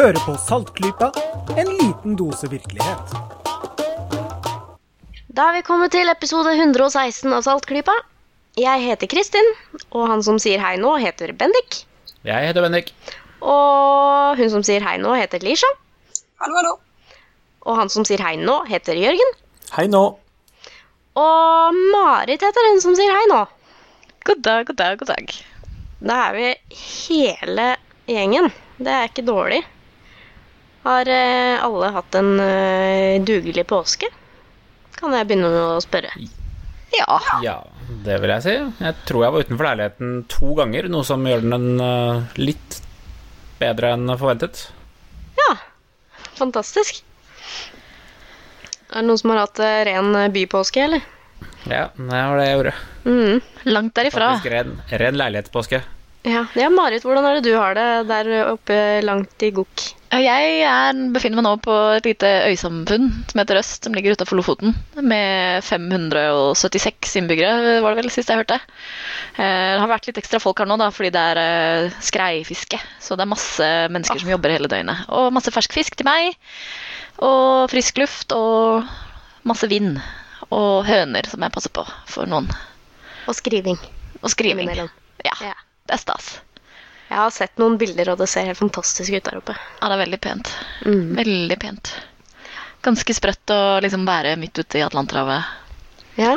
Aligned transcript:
Hører 0.00 0.16
på 0.24 0.32
Saltklypa, 0.40 1.10
en 1.60 1.68
liten 1.76 2.14
dose 2.16 2.48
virkelighet. 2.48 3.10
Da 5.28 5.48
er 5.50 5.58
vi 5.58 5.64
kommet 5.66 5.92
til 5.92 6.08
episode 6.08 6.54
116 6.56 7.26
av 7.36 7.42
Saltklypa. 7.44 7.92
Jeg 8.56 8.80
heter 8.80 9.10
Kristin, 9.12 9.50
og 9.92 10.06
han 10.08 10.22
som 10.24 10.38
sier 10.40 10.62
hei 10.64 10.78
nå, 10.80 10.94
heter 11.02 11.34
Bendik. 11.36 11.82
Jeg 12.24 12.46
heter 12.48 12.64
Bendik. 12.64 12.94
Og 13.44 14.40
hun 14.40 14.48
som 14.54 14.64
sier 14.64 14.80
hei 14.86 14.94
nå, 15.02 15.12
heter 15.20 15.44
Lisha. 15.44 15.68
Hallo, 16.40 16.56
hallo. 16.56 16.72
Og 17.68 17.76
han 17.82 17.92
som 17.92 18.06
sier 18.08 18.24
hei 18.24 18.38
nå, 18.40 18.54
heter 18.70 18.96
Jørgen. 18.96 19.34
Hei 19.74 19.84
nå. 19.92 20.00
Og 21.20 21.82
Marit 21.90 22.46
heter 22.46 22.70
hun 22.70 22.80
som 22.86 22.96
sier 22.96 23.12
hei 23.18 23.26
nå. 23.34 23.42
God 24.30 24.40
dag, 24.48 24.64
god 24.70 24.80
dag, 24.80 24.96
god 25.04 25.12
dag. 25.12 25.36
Da 26.00 26.22
er 26.30 26.40
vi 26.40 26.48
hele 26.86 27.68
gjengen. 28.08 28.48
Det 28.80 28.96
er 28.96 29.12
ikke 29.12 29.26
dårlig. 29.28 29.60
Har 30.82 31.08
eh, 31.08 31.64
alle 31.64 31.90
hatt 31.92 32.14
en 32.16 32.40
eh, 32.40 33.20
dugelig 33.20 33.66
påske? 33.68 34.08
Kan 34.96 35.12
jeg 35.16 35.28
begynne 35.28 35.50
med 35.52 35.60
å 35.76 35.82
spørre. 35.84 36.12
Ja. 36.96 37.18
Ja, 37.44 37.58
det 38.06 38.16
vil 38.22 38.32
jeg 38.32 38.44
si. 38.46 38.54
Jeg 38.80 38.96
tror 39.08 39.26
jeg 39.26 39.34
var 39.34 39.44
utenfor 39.44 39.68
leiligheten 39.68 40.16
to 40.32 40.54
ganger, 40.58 40.88
noe 40.92 41.06
som 41.06 41.28
gjør 41.28 41.44
den 41.44 41.84
eh, 41.84 42.40
litt 42.40 42.80
bedre 43.60 43.92
enn 43.96 44.08
forventet. 44.16 44.64
Ja, 45.36 45.52
fantastisk. 46.40 47.04
Er 48.90 49.02
det 49.02 49.06
noen 49.06 49.20
som 49.20 49.34
har 49.34 49.44
hatt 49.44 49.60
ren 49.86 50.16
bypåske, 50.34 50.88
eller? 50.88 51.04
Ja, 51.68 51.90
det 51.94 52.08
var 52.08 52.40
det 52.40 52.48
jeg 52.48 52.56
gjorde. 52.56 52.76
Mm. 53.04 53.40
Langt 53.68 53.94
derifra. 54.00 54.32
Faktisk 54.32 54.52
ren, 54.56 54.78
ren 54.90 55.20
leilighetspåske. 55.20 55.84
Ja. 56.26 56.42
ja, 56.52 56.66
Marit, 56.68 57.00
hvordan 57.06 57.24
er 57.24 57.38
det 57.38 57.46
du 57.48 57.54
har 57.56 57.72
det 57.78 57.86
der 58.10 58.28
oppe 58.50 58.74
langt 59.06 59.40
i 59.46 59.48
Gokk? 59.56 59.86
Jeg 60.10 60.56
er, 60.66 60.96
befinner 61.14 61.38
meg 61.38 61.46
nå 61.46 61.52
på 61.62 61.74
et 61.94 62.04
lite 62.08 62.28
øysamfunn 62.50 63.06
som 63.30 63.40
heter 63.40 63.60
Øst, 63.60 63.86
som 63.86 63.94
ligger 63.94 64.16
utafor 64.18 64.36
Lofoten. 64.36 64.74
Med 65.00 65.62
576 65.64 67.14
innbyggere, 67.20 67.78
var 67.80 67.94
det 67.94 68.02
vel 68.02 68.10
sist 68.12 68.28
jeg 68.28 68.40
hørte. 68.42 68.58
Eh, 69.38 69.70
Det 69.78 69.78
har 69.80 69.88
vært 69.92 70.10
litt 70.10 70.18
ekstra 70.20 70.42
folk 70.42 70.60
her 70.60 70.68
nå, 70.68 70.76
da, 70.82 70.90
fordi 70.92 71.12
det 71.14 71.22
er 71.30 71.40
eh, 71.44 71.96
skreifiske. 72.04 72.82
Så 73.00 73.16
det 73.16 73.24
er 73.24 73.32
masse 73.32 73.70
mennesker 73.94 74.20
som 74.20 74.34
jobber 74.34 74.52
hele 74.52 74.68
døgnet. 74.68 75.06
Og 75.14 75.30
masse 75.32 75.54
fersk 75.54 75.78
fisk 75.78 75.96
til 75.96 76.10
meg. 76.10 76.34
Og 77.22 77.70
frisk 77.72 78.02
luft 78.02 78.34
og 78.36 78.84
masse 79.48 79.70
vind. 79.70 79.94
Og 80.50 80.84
høner 80.90 81.30
som 81.30 81.40
jeg 81.46 81.54
passer 81.54 81.72
på 81.72 81.86
for 82.10 82.28
noen. 82.28 82.50
Og 83.30 83.38
skriving. 83.38 83.78
Og 84.20 84.34
skriving. 84.34 84.74
Ja, 85.24 85.38
Ja. 85.40 85.56
Det 85.88 85.94
er 85.96 86.02
stas. 86.02 86.28
Jeg 87.10 87.18
har 87.18 87.30
sett 87.34 87.58
noen 87.58 87.74
bilder, 87.80 88.12
og 88.12 88.20
det 88.20 88.28
ser 88.30 88.46
helt 88.46 88.58
fantastisk 88.60 89.10
ut 89.16 89.24
der 89.26 89.40
oppe. 89.40 89.56
Ja, 89.80 89.88
det 89.90 89.96
er 89.96 90.02
veldig 90.04 90.20
pent. 90.22 90.50
Mm. 90.86 91.08
Veldig 91.18 91.56
pent. 91.62 91.90
Ganske 92.86 93.14
sprøtt 93.16 93.50
å 93.52 93.58
liksom 93.84 94.04
være 94.08 94.36
midt 94.40 94.56
ute 94.62 94.78
i 94.78 94.84
Atlanterhavet. 94.86 95.42
Ja, 96.20 96.36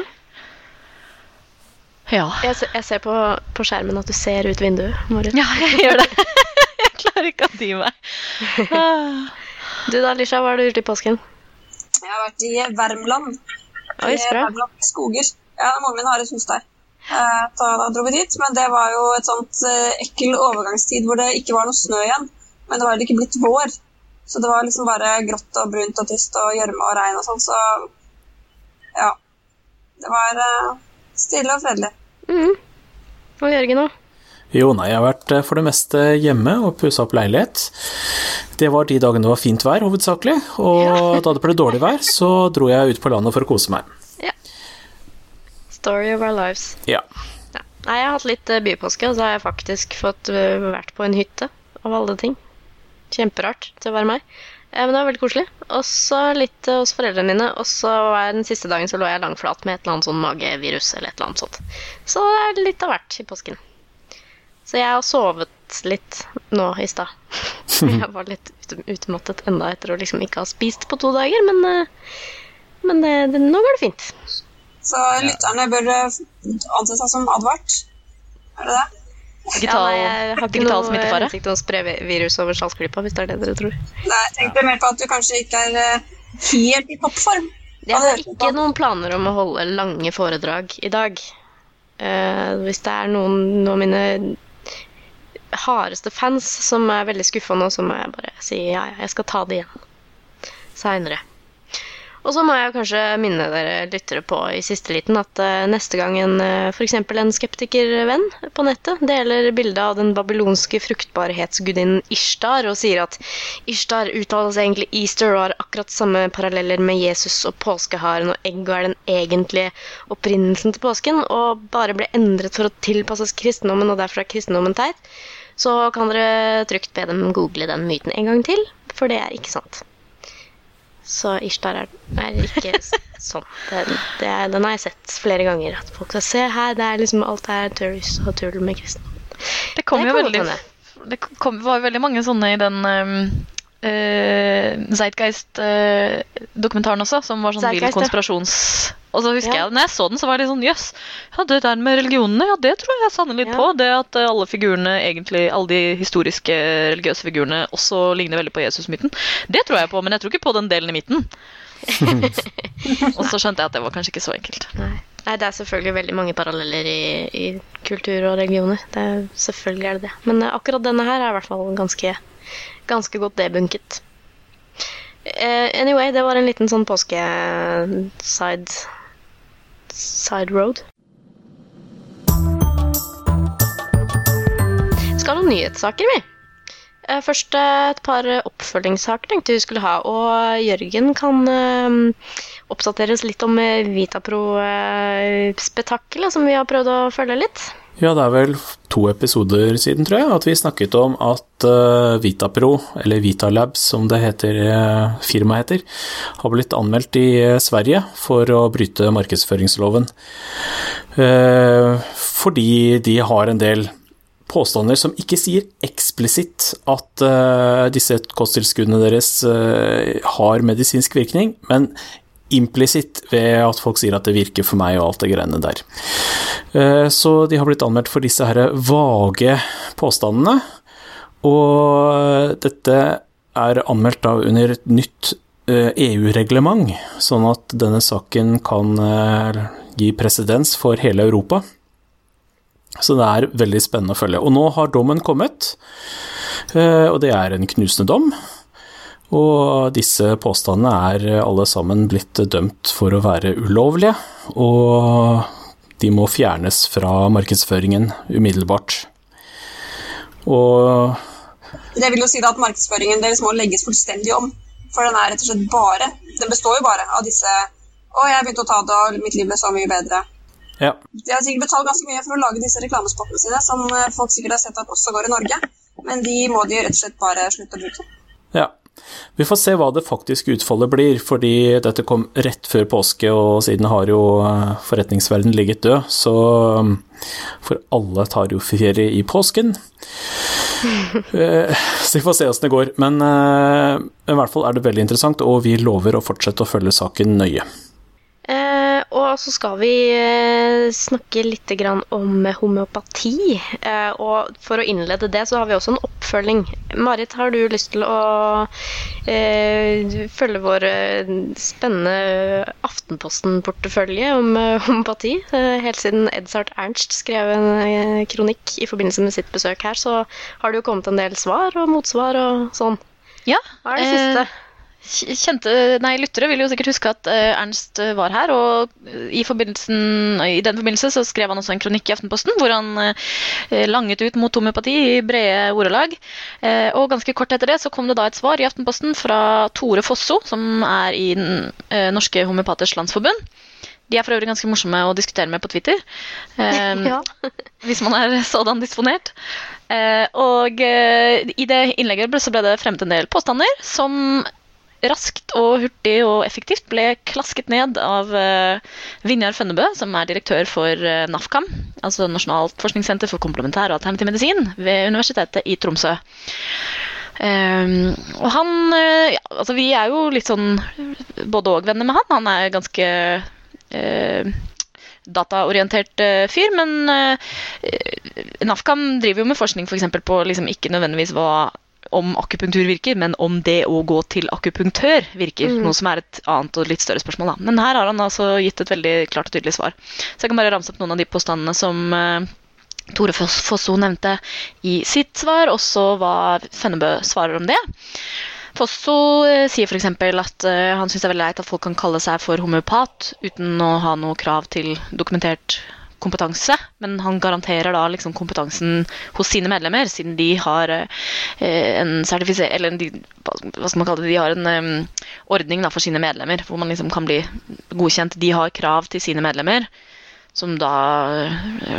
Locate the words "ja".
2.12-2.26, 5.40-5.46, 15.60-15.72, 28.96-29.10, 46.88-47.02, 47.54-47.62, 79.92-79.92, 98.72-98.88, 98.90-98.96, 149.54-149.64, 151.38-151.46, 152.50-152.56, 153.54-153.58, 198.02-198.16, 270.80-270.92, 278.54-278.68, 323.50-323.60, 346.60-347.22, 369.34-369.40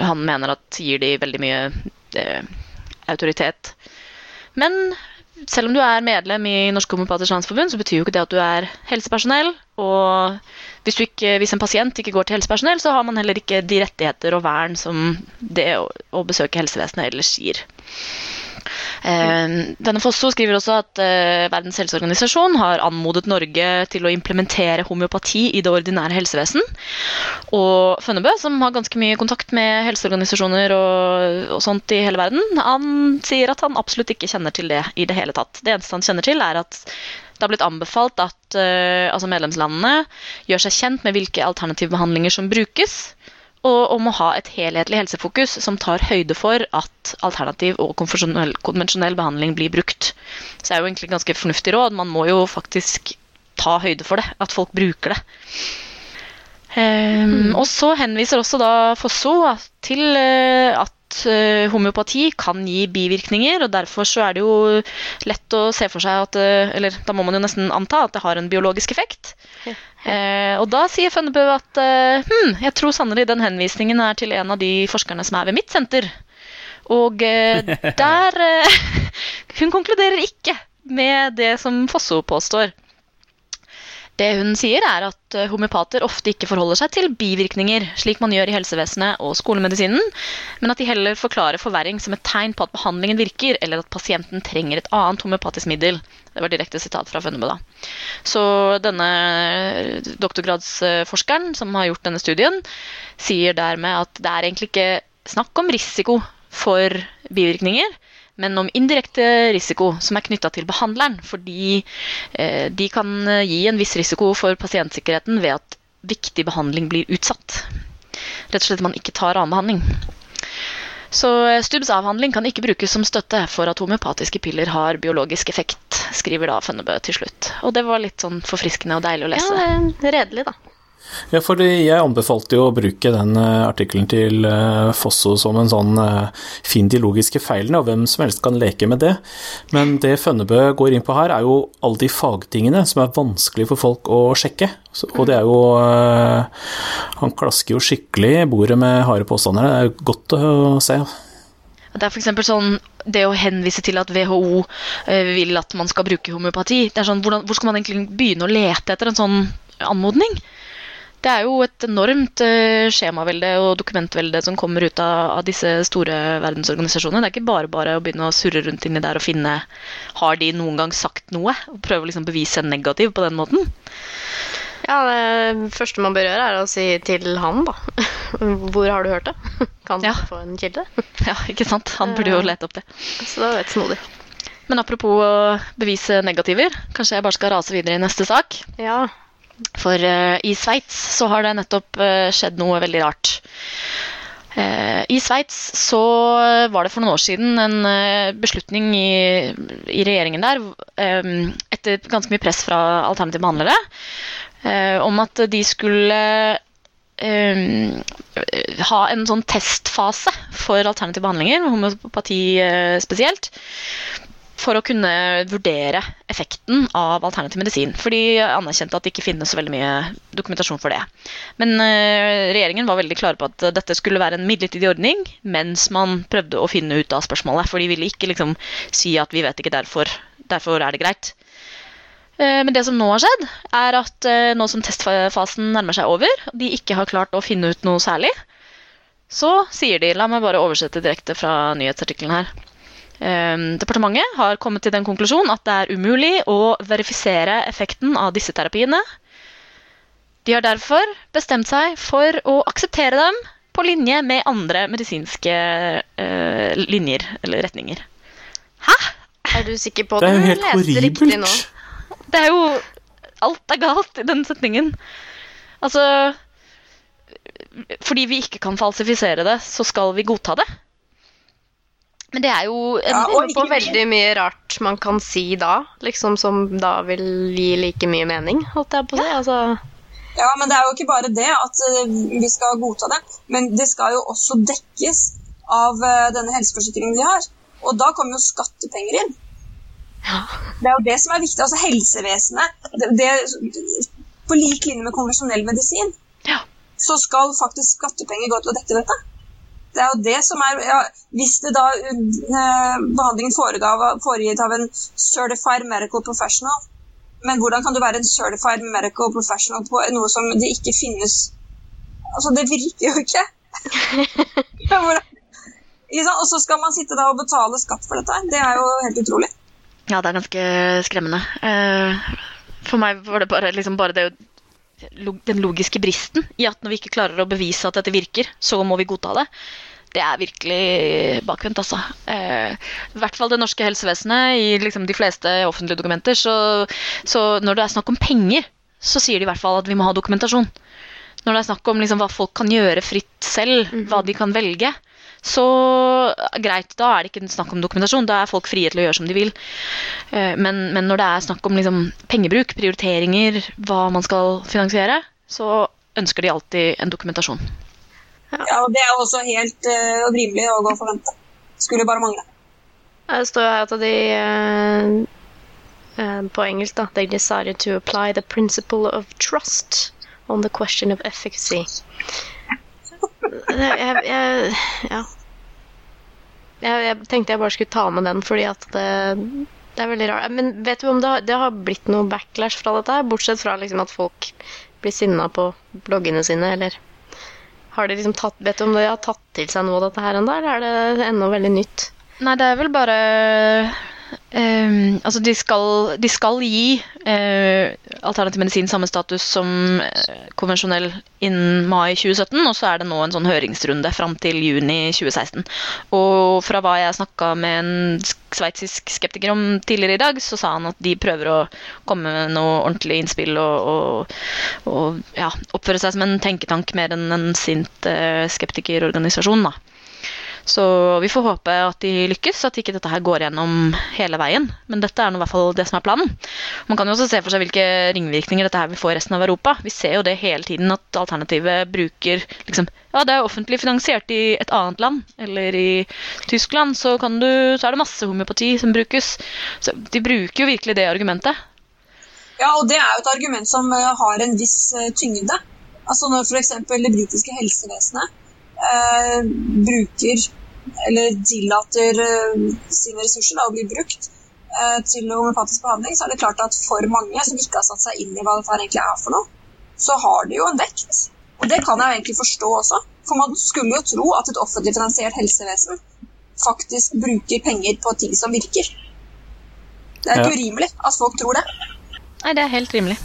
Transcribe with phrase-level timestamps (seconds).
[0.07, 1.61] han mener at gir de veldig mye
[2.21, 2.47] eh,
[3.11, 3.75] autoritet.
[4.54, 4.95] Men
[5.50, 8.35] selv om du er medlem i Norsk Homopaters Landsforbund, så betyr jo ikke det at
[8.35, 9.50] du er helsepersonell.
[9.83, 10.38] Og
[10.87, 13.81] hvis, ikke, hvis, en pasient ikke går til helsepersonell, så har man heller ikke de
[13.83, 17.64] rettigheter og vern som det å, å besøke helsevesenet ellers gir.
[19.04, 24.87] Eh, denne Fosso skriver også at eh, Verdens helseorganisasjon har anmodet Norge til å implementere
[24.88, 26.64] homeopati i det ordinære helsevesen.
[27.56, 32.42] Og Fønnebø, som har ganske mye kontakt med helseorganisasjoner og, og, sånt i hele verden,
[32.61, 35.61] han sier at han absolutt ikke kjenner til det i det hele tatt.
[35.62, 36.80] Det eneste han kjenner til, er at
[37.35, 40.04] det har blitt anbefalt at uh, altså medlemslandene
[40.47, 42.94] gjør seg kjent med hvilke alternative behandlinger som brukes,
[43.64, 49.16] og om å ha et helhetlig helsefokus som tar høyde for at alternativ og konvensjonell
[49.16, 50.12] behandling blir brukt.
[50.61, 51.97] Så det er jo egentlig ganske fornuftig råd.
[51.97, 53.14] Man må jo faktisk
[53.61, 55.21] ta høyde for det, at folk bruker det.
[56.75, 57.50] Um, mm.
[57.54, 59.37] Og så henviser også da Fosso
[59.87, 60.83] til uh,
[61.14, 64.83] at uh, homeopati kan gi bivirkninger, og derfor så er det jo
[65.30, 68.16] lett å se for seg at uh, Eller da må man jo nesten anta at
[68.16, 69.37] det har en biologisk effekt.
[69.64, 69.76] Ja.
[70.04, 74.35] Eh, og da sier Fønnebø at eh, hm, jeg tror sannelig den henvisningen er til
[74.37, 76.11] en av de forskerne som er ved mitt senter.
[76.92, 77.64] Og eh,
[78.02, 78.78] der eh,
[79.61, 82.75] Hun konkluderer ikke med det som Fosso påstår.
[84.21, 88.35] Det hun sier, er at eh, homeopater ofte ikke forholder seg til bivirkninger, slik man
[88.35, 90.02] gjør i helsevesenet og skolemedisinen,
[90.61, 93.90] men at de heller forklarer forverring som et tegn på at behandlingen virker, eller at
[93.90, 95.99] pasienten trenger et annet homeopatisk middel.
[96.30, 97.50] Det var direkte sitat fra Fønnebø.
[97.50, 97.59] da.
[98.26, 98.44] Så
[98.85, 99.09] denne
[100.23, 102.62] doktorgradsforskeren som har gjort denne studien,
[103.18, 104.88] sier dermed at det er egentlig ikke
[105.35, 106.21] snakk om risiko
[106.54, 106.94] for
[107.35, 107.99] bivirkninger,
[108.41, 111.21] men om indirekte risiko som er knytta til behandleren.
[111.23, 111.83] Fordi
[112.33, 117.09] eh, de kan eh, gi en viss risiko for pasientsikkerheten ved at viktig behandling blir
[117.14, 117.62] utsatt.
[118.50, 119.83] Rett og slett at man ikke tar annen behandling.
[121.14, 125.55] Så eh, Stubbs avhandling kan ikke brukes som støtte for at homeopatiske piller har biologisk
[125.55, 127.53] effekt, skriver da Fønnebø til slutt.
[127.62, 129.59] Og det var litt sånn forfriskende og deilig å lese.
[129.62, 130.74] Ja, redelig, da.
[131.32, 135.70] Ja, for jeg anbefalte jo å bruke den uh, artikkelen til uh, Fosso som en
[135.70, 136.30] sånn uh,
[136.66, 139.12] finn de logiske feilene, og hvem som helst kan leke med det.
[139.75, 143.68] Men det Fønnebø går inn på her, er jo alle de fagtingene som er vanskelig
[143.70, 144.70] for folk å sjekke.
[145.14, 145.56] Og det er jo
[147.18, 149.66] Han klasker jo skikkelig i bordet med harde påstander.
[149.66, 150.52] Det er jo godt å
[150.84, 151.00] se.
[151.94, 152.30] Det er f.eks.
[152.46, 154.62] sånn det å henvise til at WHO
[155.06, 156.88] vil at man skal bruke homeopati.
[156.94, 159.40] det er sånn, Hvor skal man egentlig begynne å lete etter en sånn
[159.82, 160.38] anmodning?
[161.25, 165.71] Det er jo et enormt uh, skjemavelde og dokumentvelde som kommer ut av, av, disse
[165.88, 167.23] store verdensorganisasjonene.
[167.25, 169.54] Det er ikke bare bare å begynne å surre rundt inni der og finne
[170.21, 171.54] Har de noen gang sagt noe?
[171.73, 173.64] Og prøve å liksom bevise en negativ på den måten.
[174.85, 177.73] Ja, det første man bør gjøre, er å si til han, da.
[178.75, 179.35] Hvor har du hørt det?
[179.88, 180.14] Kan du ja.
[180.28, 180.85] få en kilde?
[181.25, 181.88] Ja, ikke sant.
[182.02, 182.85] Han burde jo lete opp det.
[183.00, 184.00] Så det er litt snodig.
[184.69, 185.35] Men apropos å
[185.81, 188.61] bevise negativer, kanskje jeg bare skal rase videre i neste sak?
[188.81, 189.07] Ja,
[189.78, 193.34] for uh, i Sveits så har det nettopp uh, skjedd noe veldig rart.
[194.54, 196.00] Uh, I Sveits så
[196.70, 199.08] var det for noen år siden en beslutning i,
[199.90, 200.61] i regjeringen der,
[201.75, 203.75] etter ganske mye press fra alternative behandlere,
[205.04, 206.20] om at de skulle
[207.20, 207.99] um,
[208.88, 212.40] ha en sånn testfase for alternative behandlinger, homopati
[213.04, 213.50] spesielt
[214.64, 215.11] for å kunne
[215.50, 217.92] vurdere effekten av alternativ medisin.
[217.99, 219.92] For de anerkjente at det ikke finnes så veldig mye
[220.38, 221.02] dokumentasjon for det.
[221.61, 225.90] Men uh, regjeringen var veldig klare på at dette skulle være en midlertidig ordning mens
[225.94, 227.68] man prøvde å finne ut av spørsmålet.
[227.71, 228.56] For de ville ikke liksom
[228.90, 230.11] si at vi vet ikke, derfor,
[230.50, 231.35] derfor er det greit.
[232.40, 233.47] Uh, men det som nå har skjedd,
[233.85, 237.44] er at uh, nå som testfasen nærmer seg over, og de ikke har klart å
[237.44, 238.33] finne ut noe særlig,
[239.30, 242.50] så sier de La meg bare oversette direkte fra nyhetsartikkelen her.
[243.23, 248.33] Ehm, departementet har kommet til den konklusjon at det er umulig å verifisere effekten av
[248.35, 248.99] disse terapiene.
[250.44, 253.38] De har derfor bestemt seg for å akseptere dem
[253.75, 255.54] på linje med andre medisinske
[256.04, 258.02] uh, linjer eller retninger.
[258.87, 258.97] Hæ?
[259.54, 261.50] Er du sikker på at du leste riktig nå?
[262.30, 262.66] Det er jo
[263.44, 264.87] Alt er galt i den setningen.
[265.85, 266.00] Altså
[268.00, 270.64] Fordi vi ikke kan falsifisere det, så skal vi godta det.
[272.35, 276.38] Men det er jo ja, og på veldig mye rart man kan si da, liksom
[276.41, 277.23] som da vil
[277.55, 279.29] gi like mye mening, holdt jeg på å si.
[279.38, 279.59] Altså.
[280.35, 283.21] Ja, men det er jo ikke bare det at uh, vi skal godta det,
[283.55, 285.21] men det skal jo også dekkes
[285.71, 287.47] av uh, denne helseforsikringen de har.
[287.85, 289.35] Og da kommer jo skattepenger inn.
[290.25, 290.41] Ja.
[290.81, 291.61] Det er jo det som er viktig.
[291.62, 293.31] Altså helsevesenet det, det,
[294.49, 296.14] På lik linje med konvensjonell medisin
[296.49, 296.62] ja.
[297.00, 299.19] så skal faktisk skattepenger gå til å dekke dette.
[299.95, 300.99] Det er jo det som er ja,
[301.39, 306.81] Hvis det da uh, behandlingen foregitt av en certified medical professional
[307.47, 311.35] Men hvordan kan du være en certified medical professional på noe som det ikke finnes
[312.35, 313.43] Altså, det virker jo ikke.
[316.41, 318.41] og så skal man sitte da og betale skatt for dette.
[318.51, 319.51] Det er jo helt utrolig.
[320.11, 320.65] Ja, det er ganske
[321.07, 321.41] skremmende.
[321.63, 322.19] Uh,
[322.89, 324.27] for meg var det bare, liksom bare det
[325.49, 328.80] den logiske bristen i at når vi ikke klarer å bevise at dette virker, så
[328.87, 329.44] må vi godta det.
[330.14, 331.99] Det er virkelig bakvendt, altså.
[332.30, 336.38] Eh, I hvert fall det norske helsevesenet, i liksom de fleste offentlige dokumenter.
[336.38, 336.54] Så,
[337.26, 338.68] så, når det er snakk om penger,
[339.02, 340.68] så sier de i hvert fall at vi må ha dokumentasjon.
[341.44, 344.06] Når det er snakk om liksom hva folk kan gjøre fritt selv, -hmm.
[344.08, 344.94] hva de kan velge,
[345.45, 345.65] så
[346.65, 348.25] greit, da er det ikke snakk om dokumentasjon.
[348.25, 349.51] Da er folk frie til å gjøre som de vil.
[350.33, 351.99] Eh, men, men når det er snakk om liksom,
[352.33, 355.85] pengebruk, prioriteringer, hva man skal finansiere, så
[356.17, 357.61] ønsker de alltid en dokumentasjon.
[358.55, 361.37] Ja, ja og det er også helt uh, rimelig å gå og forvente.
[361.77, 362.47] Skulle bare mangle.
[363.29, 364.17] Det står her at de
[366.17, 370.13] uh, på engelsk da, They decided to apply the principle of trust
[370.49, 371.85] on the question of efficacy.
[373.75, 374.75] Jeg, jeg,
[375.11, 375.23] ja.
[376.85, 379.07] Jeg, jeg tenkte jeg bare skulle ta med den fordi at det,
[379.97, 380.55] det er veldig rart.
[380.55, 383.76] Men vet du om det har, det har blitt noe backlash fra dette, bortsett fra
[383.81, 384.50] liksom at folk
[385.05, 385.71] blir sinna på
[386.07, 386.97] bloggene sine, eller
[387.95, 390.25] har de liksom tatt, Vet du om de har tatt til seg noe av dette
[390.25, 392.09] her ennå, eller er det ennå veldig nytt?
[392.43, 393.19] Nei, det er vel bare
[394.50, 399.69] ehm, Altså, de skal, de skal gi uh, alternativ medisin samme status som
[400.00, 401.11] uh, konvensjonell
[401.45, 405.64] innen mai 2017, og så er det nå en sånn høringsrunde fram til juni 2016.
[406.17, 407.95] Og fra hva jeg snakka med en
[408.55, 411.59] sveitsisk skeptiker om tidligere i dag, så sa han at de prøver å
[412.09, 414.37] komme med noe ordentlig innspill og, og,
[414.91, 419.67] og ja, oppføre seg som en tenketank mer enn en sint uh, skeptikerorganisasjon.
[419.69, 419.75] da.
[420.64, 420.85] Så
[421.21, 424.71] vi får håpe at de lykkes, at ikke dette her går gjennom hele veien.
[424.88, 426.30] Men dette er nå i hvert fall det som er planen.
[426.88, 427.85] Man kan jo også se for seg hvilke
[428.16, 429.76] ringvirkninger dette her vil få i resten av Europa.
[429.85, 434.33] Vi ser jo det hele tiden at alternativet bruker liksom, Ja, det er offentlig finansiert
[434.35, 435.90] i et annet land, eller i
[436.50, 437.47] Tyskland, så, du,
[437.78, 439.37] så er det masse homeopati som brukes.
[439.85, 441.61] Så de bruker jo virkelig det argumentet.
[442.59, 445.61] Ja, og det er jo et argument som eh, har en viss eh, tyngde.
[446.04, 446.73] Altså når f.eks.
[446.88, 448.33] det britiske helsevesenet
[448.93, 449.41] eh,
[449.88, 450.47] bruker
[451.09, 456.35] eller tillater eh, sine ressurser da, å bli brukt eh, til homeopatisk behandling, så er
[456.35, 459.03] det klart at for mange som ikke har satt seg inn i hva dette egentlig
[459.05, 459.49] er for noe,
[459.97, 461.25] så har det jo en vekt.
[461.62, 463.00] Og det kan jeg jo egentlig forstå også.
[463.25, 466.00] For man skulle jo tro at et offentlig finansiert helsevesen
[466.61, 468.91] faktisk bruker penger på ting som virker.
[470.25, 470.57] Det er ikke Ja.
[470.59, 471.64] urimelig at folk tror det.
[472.45, 473.17] Nei, det er helt rimelig.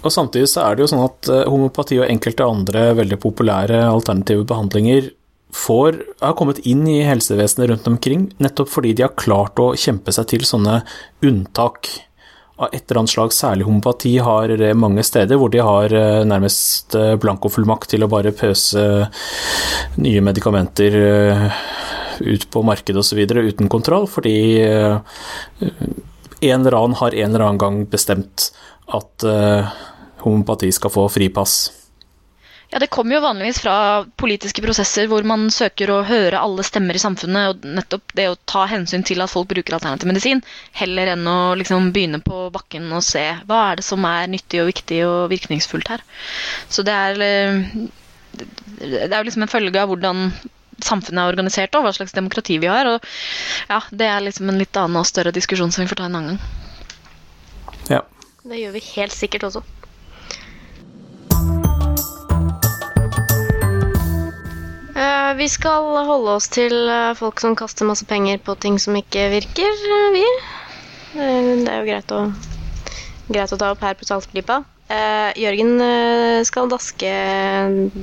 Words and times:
Og 0.00 0.12
samtidig 0.12 0.48
så 0.48 0.64
er 0.64 0.76
det 0.76 0.84
jo 0.84 0.90
sånn 0.94 1.06
at 1.06 1.30
eh, 1.30 1.46
homopati 1.50 2.00
og 2.00 2.08
enkelte 2.08 2.46
andre 2.46 2.90
veldig 2.98 3.18
populære 3.20 3.82
alternative 3.88 4.46
behandlinger 4.48 5.10
får, 5.56 5.98
har 6.22 6.36
kommet 6.38 6.62
inn 6.68 6.84
i 6.88 7.00
helsevesenet 7.04 7.72
rundt 7.72 7.88
omkring, 7.90 8.28
nettopp 8.38 8.70
fordi 8.70 8.94
de 8.96 9.04
har 9.06 9.16
klart 9.18 9.58
å 9.60 9.72
kjempe 9.78 10.14
seg 10.14 10.28
til 10.30 10.46
sånne 10.46 10.80
unntak 11.26 11.90
av 12.60 12.68
et 12.72 12.84
eller 12.84 13.02
annet 13.02 13.14
slag. 13.14 13.34
Særlig 13.34 13.66
homopati 13.66 14.14
har 14.22 14.52
det 14.60 14.72
mange 14.78 15.04
steder 15.06 15.40
hvor 15.40 15.52
de 15.52 15.62
har 15.64 15.92
eh, 15.96 16.22
nærmest 16.28 16.96
eh, 16.98 17.16
blankofullmakt 17.20 17.90
til 17.92 18.04
å 18.04 18.10
bare 18.12 18.34
pøse 18.36 18.84
nye 20.00 20.24
medikamenter 20.24 20.98
eh, 21.00 21.62
ut 22.20 22.46
på 22.52 22.62
markedet 22.66 23.00
osv. 23.00 23.20
uten 23.24 23.70
kontroll, 23.72 24.06
fordi 24.10 24.38
eh, 24.64 24.98
en 26.40 26.60
eller 26.60 26.76
annen 26.76 26.98
har 27.00 27.16
en 27.16 27.30
eller 27.30 27.46
annen 27.46 27.62
gang 27.62 27.80
bestemt 27.90 28.50
at 28.90 29.24
eh, 29.24 29.72
homopati 30.24 30.72
skal 30.72 30.92
få 30.94 31.08
fripass. 31.12 31.70
Ja, 32.70 32.78
Det 32.78 32.86
kommer 32.86 33.16
jo 33.16 33.22
vanligvis 33.24 33.58
fra 33.64 34.04
politiske 34.16 34.62
prosesser 34.62 35.08
hvor 35.10 35.26
man 35.26 35.48
søker 35.50 35.90
å 35.90 36.04
høre 36.06 36.38
alle 36.38 36.62
stemmer 36.62 36.94
i 36.94 37.02
samfunnet, 37.02 37.50
og 37.50 37.64
nettopp 37.66 38.14
det 38.14 38.28
å 38.30 38.36
ta 38.46 38.62
hensyn 38.70 39.02
til 39.06 39.22
at 39.24 39.32
folk 39.32 39.48
bruker 39.50 39.74
alternativ 39.74 40.06
medisin, 40.06 40.42
heller 40.78 41.10
enn 41.16 41.26
å 41.26 41.56
liksom 41.58 41.90
begynne 41.96 42.22
på 42.22 42.44
bakken 42.54 42.86
og 42.94 43.02
se 43.02 43.24
hva 43.48 43.64
er 43.72 43.80
det 43.80 43.86
som 43.88 44.06
er 44.06 44.30
nyttig 44.30 44.62
og 44.62 44.70
viktig 44.70 45.00
og 45.08 45.18
virkningsfullt 45.34 45.90
her. 45.90 46.06
Så 46.70 46.86
det 46.86 46.94
er, 46.94 47.20
eh, 47.26 47.58
det 48.86 49.10
er 49.10 49.18
jo 49.18 49.26
liksom 49.26 49.48
en 49.48 49.54
følge 49.56 49.82
av 49.82 49.90
hvordan 49.90 50.30
samfunnet 50.78 51.24
er 51.24 51.34
organisert 51.34 51.74
og 51.74 51.84
hva 51.84 51.92
slags 51.96 52.14
demokrati 52.14 52.60
vi 52.62 52.70
har. 52.70 52.86
og 52.86 53.02
ja, 53.68 53.82
Det 53.90 54.06
er 54.06 54.22
liksom 54.22 54.48
en 54.48 54.62
litt 54.62 54.76
annen 54.76 55.02
og 55.02 55.10
større 55.10 55.34
diskusjon 55.34 55.72
som 55.72 55.82
vi 55.82 55.90
får 55.90 55.96
ta 55.96 56.06
en 56.06 56.16
annen 56.16 56.38
gang. 56.38 56.40
Ja. 57.90 58.02
Det 58.46 58.62
gjør 58.62 58.78
vi 58.78 58.86
helt 58.94 59.12
sikkert 59.12 59.50
også. 59.50 59.66
Vi 65.40 65.46
skal 65.48 65.86
holde 66.04 66.34
oss 66.36 66.50
til 66.52 66.74
eh, 66.92 67.14
folk 67.16 67.40
som 67.40 67.54
kaster 67.56 67.88
masse 67.88 68.04
penger 68.04 68.40
på 68.44 68.52
ting 68.60 68.74
som 68.82 68.96
ikke 68.98 69.30
virker, 69.32 69.78
eh, 69.96 70.08
vi. 70.12 70.24
Eh, 71.16 71.48
Det 71.64 71.70
er 71.70 71.78
jo 71.78 71.86
greit 71.88 72.12
å, 72.12 72.18
greit 73.30 73.54
å 73.54 73.58
ta 73.60 73.70
opp 73.72 73.80
her 73.86 73.96
på 73.96 74.04
Saltklypa. 74.04 74.58
Eh, 74.90 75.30
Jørgen 75.40 75.80
eh, 75.80 76.42
skal 76.44 76.68
daske 76.68 77.14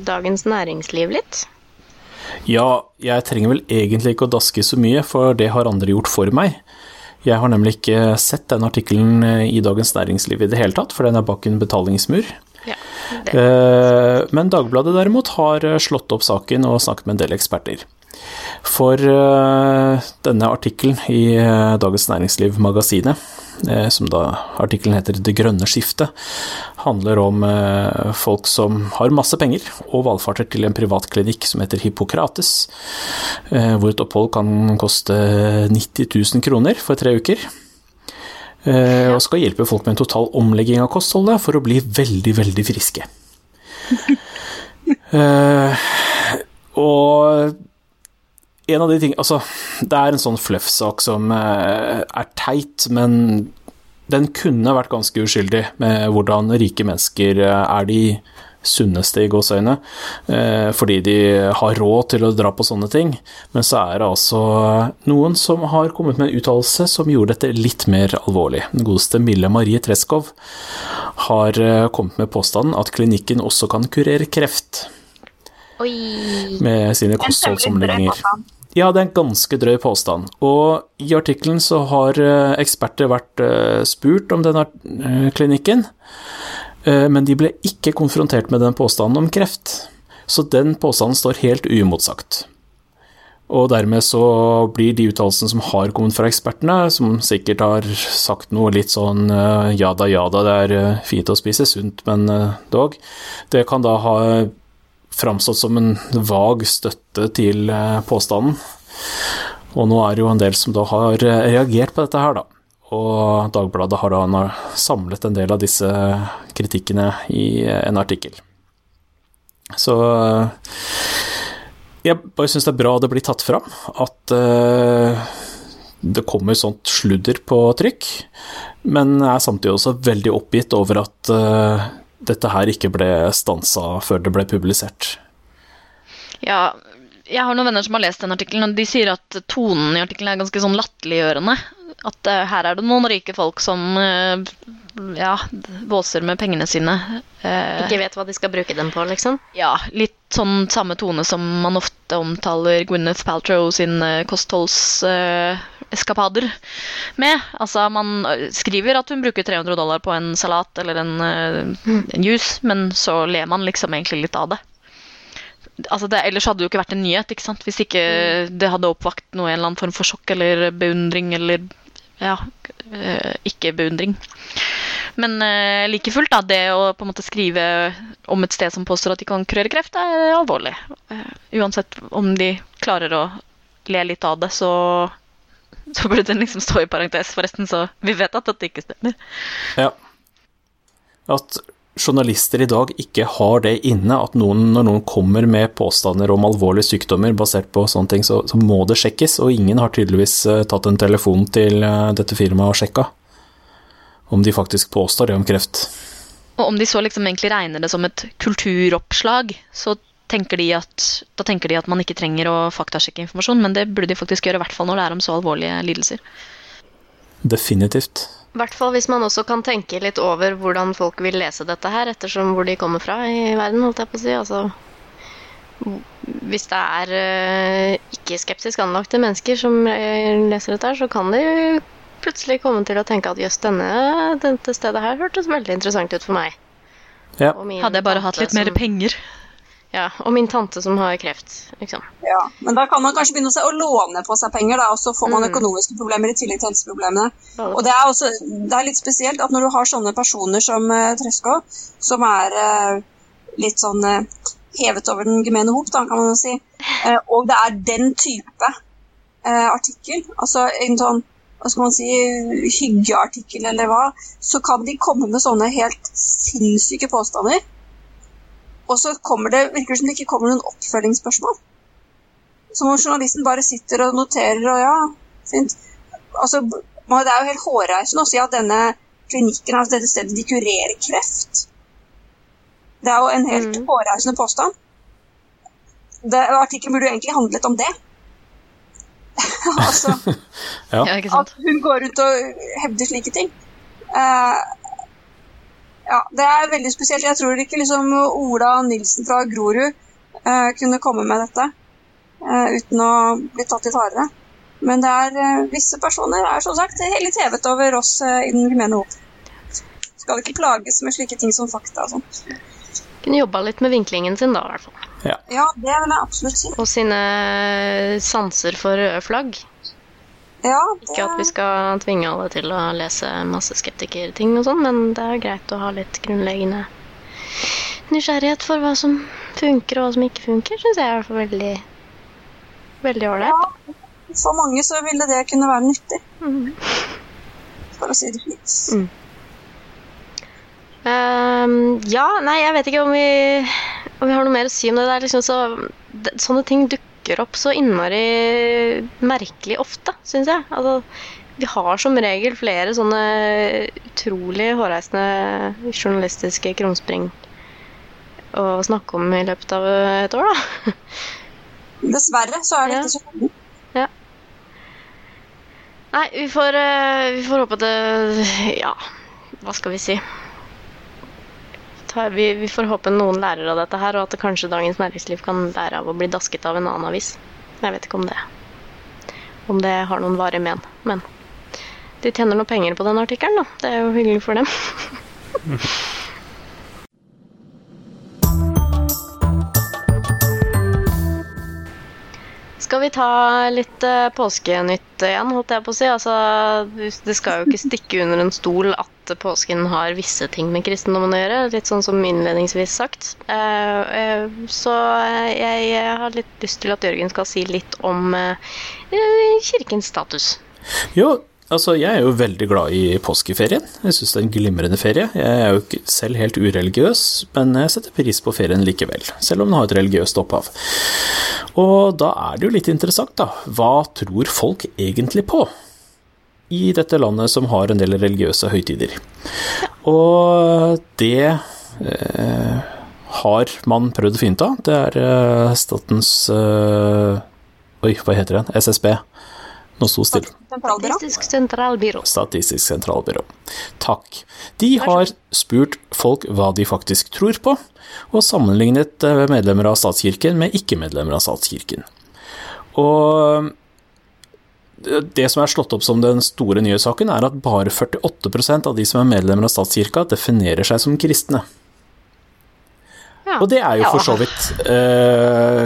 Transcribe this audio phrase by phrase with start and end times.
[0.07, 1.43] Dagens Næringsliv litt.
[2.49, 6.09] Ja, jeg trenger vel egentlig ikke å daske så mye, for det har andre gjort
[6.09, 6.57] for meg.
[7.27, 11.07] Jeg har nemlig ikke sett den artikkelen i Dagens Næringsliv i det hele tatt, for
[11.07, 12.25] den er bak en betalingsmur.
[12.67, 12.75] Ja.
[13.25, 17.85] Eh, Men Dagbladet derimot har eh, slått opp saken og snakket med en del eksperter.
[18.67, 21.37] For eh, denne artikkelen i
[21.81, 23.33] Dagens Næringsliv-magasinet,
[23.89, 24.19] som da
[24.61, 26.13] artikkelen heter 'Det grønne skiftet',
[26.85, 27.41] handler om
[28.13, 32.67] folk som har masse penger og valfarter til en privat klinikk som heter Hippokrates,
[33.49, 35.17] hvor et opphold kan koste
[35.73, 37.41] 90 000 kroner for tre uker.
[38.67, 42.35] Eh, og skal hjelpe folk med en total omlegging av kostholdet for å bli veldig,
[42.43, 43.07] veldig friske.
[44.87, 45.85] Eh,
[46.79, 47.55] og
[48.71, 49.41] en av de ting Altså,
[49.83, 53.17] det er en sånn fluff-sak som eh, er teit, men
[54.11, 57.99] den kunne vært ganske uskyldig med hvordan rike mennesker er de
[58.67, 59.77] sunneste i gåseøyne,
[60.27, 61.17] eh, fordi de
[61.55, 63.15] har råd til å dra på sånne ting.
[63.55, 64.41] Men så er det altså
[65.09, 68.65] noen som har kommet med en uttalelse som gjorde dette litt mer alvorlig.
[68.73, 70.33] Den godeste Mille Marie Treskov
[71.29, 74.85] har eh, kommet med påstanden at klinikken også kan kurere kreft
[75.81, 76.59] Oi.
[76.63, 78.21] med sine kostholdsomlegginger.
[78.77, 80.27] Ja, det er en ganske drøy påstand.
[80.45, 83.41] Og i artikkelen så har eh, eksperter vært
[83.89, 84.67] spurt om denne
[85.33, 85.87] klinikken,
[86.85, 89.89] men de ble ikke konfrontert med den påstanden om kreft.
[90.27, 92.45] Så den påstanden står helt uimotsagt.
[93.47, 94.21] Og dermed så
[94.75, 99.29] blir de uttalelsene som har kommet fra ekspertene, som sikkert har sagt noe litt sånn
[99.31, 102.97] eh, ja da, ja da, det er eh, fint å spise sunt, men eh, dog,
[103.55, 104.17] det kan da ha
[105.15, 108.59] framstått som en vag støtte til eh, påstanden.
[109.79, 112.41] Og nå er det jo en del som da har eh, reagert på dette her,
[112.41, 112.45] da.
[112.95, 114.43] Og Dagbladet har da
[114.79, 115.87] samlet en del av disse
[116.55, 118.35] kritikkene i eh, en artikkel.
[119.75, 119.93] Så
[122.07, 123.65] Jeg bare syns det er bra det blir tatt fram
[123.99, 125.17] at uh,
[125.99, 128.07] det kommer sånt sludder på trykk,
[128.87, 131.89] men jeg er samtidig også veldig oppgitt over at uh,
[132.23, 135.17] dette her ikke ble stansa før det ble publisert.
[136.39, 136.77] Ja,
[137.27, 140.05] jeg har noen venner som har lest den artikkelen, og de sier at tonen i
[140.05, 141.57] artikkelen er ganske sånn latterliggjørende.
[142.07, 144.39] At uh, her er det noen rike folk som uh,
[145.17, 145.39] ja,
[145.89, 147.21] våser med pengene sine.
[147.43, 149.39] Uh, ikke vet hva de skal bruke dem på, liksom?
[149.57, 156.51] Ja, litt sånn samme tone som man ofte omtaler Gwyneth Paltrow sin kostholdseskapader
[157.15, 157.39] med.
[157.59, 162.59] Altså, man skriver at hun bruker 300 dollar på en salat eller en, en juice,
[162.67, 164.61] men så ler man liksom egentlig litt av det
[165.89, 167.65] altså det, Ellers hadde det jo ikke vært en nyhet ikke sant?
[167.67, 168.55] hvis ikke mm.
[168.61, 171.67] det hadde oppvakt noe, en eller annen form for sjokk eller beundring eller
[172.21, 172.37] ja,
[172.91, 174.15] øh, ikke beundring.
[175.17, 177.63] Men uh, like fullt, da, det å på en måte skrive
[178.29, 180.75] om et sted som påstår at de kan kurere kreft, er alvorlig.
[181.09, 182.51] Uh, uansett om de
[182.81, 183.23] klarer å
[183.89, 184.69] le litt av det, så,
[185.95, 189.17] så burde den liksom stå i parentes, forresten, så vi vet at dette ikke stemmer.
[189.79, 189.93] Ja.
[191.33, 191.59] At
[191.97, 196.47] journalister i dag ikke har det inne, at noen, når noen kommer med påstander om
[196.47, 200.39] alvorlige sykdommer basert på sånne ting, så, så må det sjekkes, og ingen har tydeligvis
[200.49, 203.09] uh, tatt en telefon til uh, dette firmaet og sjekka
[204.27, 205.87] om de faktisk påstår det om kreft.
[206.57, 209.95] Og om de så liksom egentlig regner det som et kulturoppslag, så
[210.27, 211.05] tenker de at,
[211.39, 214.49] da tenker de at man ikke trenger å faktasjekke informasjon, men det burde de faktisk
[214.49, 216.23] gjøre, i hvert fall når det er om så alvorlige lidelser.
[217.47, 218.25] Definitivt.
[218.57, 221.91] I hvert fall hvis man også kan tenke litt over hvordan folk vil lese dette
[221.93, 224.31] her, ettersom hvor de kommer fra i verden, holdt jeg på å si.
[224.33, 224.63] Altså,
[226.49, 231.29] hvis det er uh, ikke skeptisk anlagte mennesker som uh, leser dette her, så kan
[231.35, 231.43] de
[232.25, 236.39] plutselig komme til å tenke at jøss, dette stedet her hørtes veldig interessant ut for
[236.39, 236.57] meg.
[237.37, 237.53] Ja.
[237.53, 239.13] Hadde jeg bare hatt litt mer penger.
[239.91, 241.53] Ja, og min tante som har kreft.
[241.79, 242.01] Liksom.
[242.21, 245.13] Ja, Men da kan man kanskje begynne å låne på seg penger, da, og så
[245.15, 245.49] får man mm.
[245.51, 247.29] økonomiske problemer i tillegg til helseproblemene.
[247.69, 250.89] Og det er, også, det er litt spesielt at når du har sånne personer som
[250.91, 251.61] uh, Trøsko,
[252.09, 252.99] som er uh,
[253.63, 257.47] litt sånn uh, hevet over den gemene hop, da, kan man jo si, uh, og
[257.47, 258.75] det er den type
[259.47, 261.21] artikkel, altså en sånn
[261.61, 262.07] hva skal man si,
[262.75, 264.01] hyggeartikkel eller hva,
[264.43, 267.61] så kan de komme med sånne helt sinnssyke påstander
[268.87, 271.57] og så kommer det, virker det som det ikke kommer noen oppfølgingsspørsmål.
[272.77, 274.95] Som om journalisten bare sitter og noterer og ja,
[275.51, 275.75] fint.
[276.37, 278.81] Altså, det er jo helt hårreisende å si at denne
[279.31, 281.67] klinikken, altså dette stedet, de kurerer kreft.
[283.03, 283.87] Det er jo en helt mm.
[283.89, 284.75] hårreisende påstand.
[286.33, 287.91] Artikkelen burde jo egentlig handlet om det.
[289.87, 290.15] altså,
[290.91, 291.03] ja.
[291.39, 293.51] At hun går rundt og hevder slike ting.
[294.07, 294.55] Uh,
[296.07, 297.25] ja, det er veldig spesielt.
[297.27, 303.03] Jeg tror ikke liksom Ola Nilsen fra Grorud uh, kunne komme med dette uh, uten
[303.03, 304.27] å bli tatt i hardere.
[304.87, 308.69] Men det er uh, visse personer er som sagt litt hevet over oss i den
[308.69, 309.19] gemene hop.
[310.17, 312.41] Skal ikke plages med slike ting som fakta og sånt.
[313.23, 315.07] Kunne jobba litt med vinklingen sin, da, i hvert fall.
[315.27, 315.35] Ja.
[315.51, 316.69] ja, det vil jeg absolutt si.
[316.77, 317.17] Og sine
[318.23, 319.57] sanser for røde flagg.
[320.63, 321.09] Ja, det...
[321.11, 325.25] Ikke at vi skal tvinge alle til å lese masse skeptikerting og sånn, men det
[325.25, 326.85] er greit å ha litt grunnleggende
[328.13, 329.19] nysgjerrighet for hva som
[329.57, 331.75] funker og hva som ikke funker, syns jeg er veldig
[333.03, 333.53] veldig ålreit.
[333.53, 333.95] Ja,
[334.41, 336.19] for mange så ville det kunne være nyttig.
[336.41, 336.73] Mm.
[337.97, 338.75] For å si det fint.
[338.93, 339.07] Mm.
[341.07, 341.75] Um,
[342.11, 343.27] ja, nei, jeg vet ikke om vi,
[344.19, 345.05] om vi har noe mer å si om det.
[345.07, 345.59] det liksom så,
[346.11, 350.63] det, sånne ting dukker dukker opp så innmari merkelig ofte, syns jeg.
[350.71, 351.01] Altså,
[351.57, 353.19] vi har som regel flere sånne
[354.07, 357.27] utrolig hårreisende journalistiske krumspring
[358.57, 359.87] å snakke om i løpet av
[360.23, 360.93] et år, da.
[362.15, 363.51] Dessverre så er det ikke så mange.
[363.97, 364.07] Ja.
[366.15, 367.95] Nei, vi får, eh, vi får håpe det
[368.79, 368.93] Ja,
[369.65, 370.21] hva skal vi si?
[372.33, 375.67] Vi, vi, får håpe noen lærer av dette her, og at kanskje Dagens Næringsliv kan
[375.71, 377.35] lære av å bli dasket av en annen avis.
[377.81, 378.37] Jeg vet ikke om det
[379.67, 380.79] om det har noen varige men.
[381.03, 381.21] Men
[382.23, 383.65] de tjener noe penger på den artikkelen, da.
[383.81, 384.67] Det er jo hyggelig for dem.
[392.87, 396.07] Skal vi ta litt uh, påskenytt igjen, holdt jeg på å si.
[396.07, 396.33] Altså,
[396.95, 401.33] det skal jo ikke stikke under en stol at påsken har visse ting med kristendommen
[401.35, 401.59] å gjøre.
[401.73, 403.33] Litt sånn som innledningsvis sagt.
[403.49, 404.93] Uh, uh, så
[405.51, 408.31] jeg, jeg, har litt lyst til at Jørgen skal si litt om
[409.63, 410.57] kirkens status.
[411.17, 411.33] Jo,
[411.73, 413.83] altså jeg er jo veldig glad i påskeferien.
[414.03, 415.27] Jeg syns det er en glimrende ferie.
[415.35, 417.23] Jeg er jo ikke selv helt ureligiøs,
[417.57, 419.25] men jeg setter pris på ferien likevel.
[419.43, 420.71] Selv om den har et religiøst opphav.
[421.77, 423.51] Og da er det jo litt interessant, da.
[423.67, 425.65] Hva tror folk egentlig på?
[426.73, 429.13] I dette landet som har en del religiøse høytider.
[430.07, 432.79] Og det eh,
[433.41, 434.79] har man prøvd å finne ut av.
[434.83, 437.39] Det er eh, statens eh,
[438.05, 438.67] Oi, hva heter den?
[438.77, 439.15] SSB.
[439.97, 440.51] Nå sto stille.
[440.69, 442.21] Statistisk sentralbyrå.
[442.29, 443.41] Statistisk sentralbyrå.
[444.03, 444.43] Takk.
[444.77, 447.73] De har spurt folk hva de faktisk tror på,
[448.29, 452.05] og sammenlignet eh, medlemmer av statskirken med ikke-medlemmer av statskirken.
[453.01, 453.73] Og
[454.97, 458.97] det som er slått opp som den store nye saken, er at bare 48% av
[458.97, 461.61] de som er medlemmer av statskirka, definerer seg som kristne.
[463.47, 463.59] Ja.
[463.61, 465.85] Og det er jo for så vidt eh,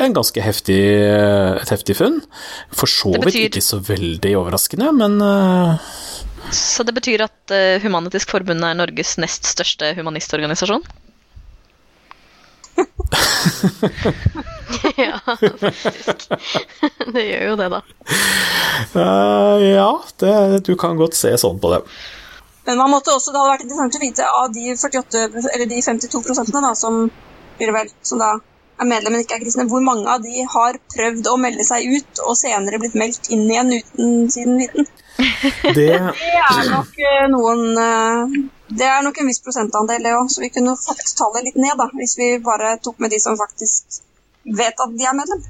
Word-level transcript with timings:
en 0.00 0.14
ganske 0.16 0.40
heftig, 0.40 0.78
et 1.60 1.74
heftig 1.74 1.98
funn. 1.98 2.22
For 2.72 2.88
så 2.88 3.12
vidt 3.18 3.28
betyr- 3.28 3.50
ikke 3.50 3.66
så 3.66 3.82
veldig 3.84 4.32
overraskende, 4.40 4.88
men 4.96 5.18
eh, 5.26 5.90
Så 6.56 6.86
det 6.86 6.94
betyr 6.96 7.26
at 7.26 7.56
Humanitisk 7.84 8.32
Forbund 8.32 8.64
er 8.64 8.78
Norges 8.78 9.18
nest 9.20 9.44
største 9.50 9.92
humanistorganisasjon? 9.98 10.86
ja, 14.96 15.20
faktisk. 15.24 16.28
Det 17.14 17.24
gjør 17.26 17.44
jo 17.50 17.56
det, 17.58 17.68
da. 17.72 17.80
Uh, 18.94 19.56
ja, 19.64 19.90
det, 20.22 20.34
du 20.66 20.76
kan 20.78 20.98
godt 21.00 21.14
se 21.18 21.32
sånn 21.40 21.58
på 21.60 21.72
det. 21.74 21.80
Men 22.68 22.78
man 22.78 22.92
måtte 22.92 23.14
også, 23.14 23.32
det 23.32 23.40
hadde 23.40 23.54
vært 23.54 23.66
interessant 23.66 23.96
å 23.96 24.04
vite 24.04 24.28
av 24.28 24.52
de 24.54 24.76
48, 24.76 25.24
eller 25.54 25.66
de 25.70 25.82
52 25.82 26.22
prosentene 26.26 26.68
da, 26.68 26.74
som, 26.78 26.94
vel, 27.58 27.88
som 28.06 28.20
da 28.20 28.30
er 28.80 28.88
medlem, 28.88 29.16
men 29.16 29.24
ikke 29.24 29.38
er 29.38 29.42
kristne, 29.42 29.66
hvor 29.70 29.82
mange 29.84 30.06
av 30.08 30.22
de 30.24 30.44
har 30.54 30.78
prøvd 30.94 31.28
å 31.32 31.36
melde 31.40 31.64
seg 31.66 31.90
ut 31.90 32.22
og 32.24 32.38
senere 32.38 32.80
blitt 32.80 32.96
meldt 32.98 33.30
inn 33.34 33.48
igjen 33.48 33.74
uten 33.80 34.30
sin 34.32 34.56
viten. 34.60 34.88
Det, 35.20 35.74
Det 35.74 35.90
er 36.40 36.70
nok 36.70 37.02
eh, 37.04 37.26
noen 37.32 37.62
eh, 37.80 38.38
Det 38.70 38.86
er 38.86 39.02
nok 39.02 39.18
en 39.18 39.30
viss 39.30 39.42
prosentandel, 39.42 40.04
det 40.04 40.14
òg, 40.14 40.30
så 40.30 40.44
vi 40.44 40.52
kunne 40.54 40.76
fått 40.78 41.02
tallet 41.18 41.48
litt 41.48 41.58
ned 41.58 41.74
da, 41.80 41.88
hvis 41.98 42.16
vi 42.20 42.30
bare 42.44 42.76
tok 42.84 43.00
med 43.02 43.10
de 43.10 43.18
som 43.22 43.38
faktisk 43.38 44.00
vet 44.56 44.80
at 44.80 44.94
de 44.96 45.04
er 45.04 45.16
medlem. 45.16 45.42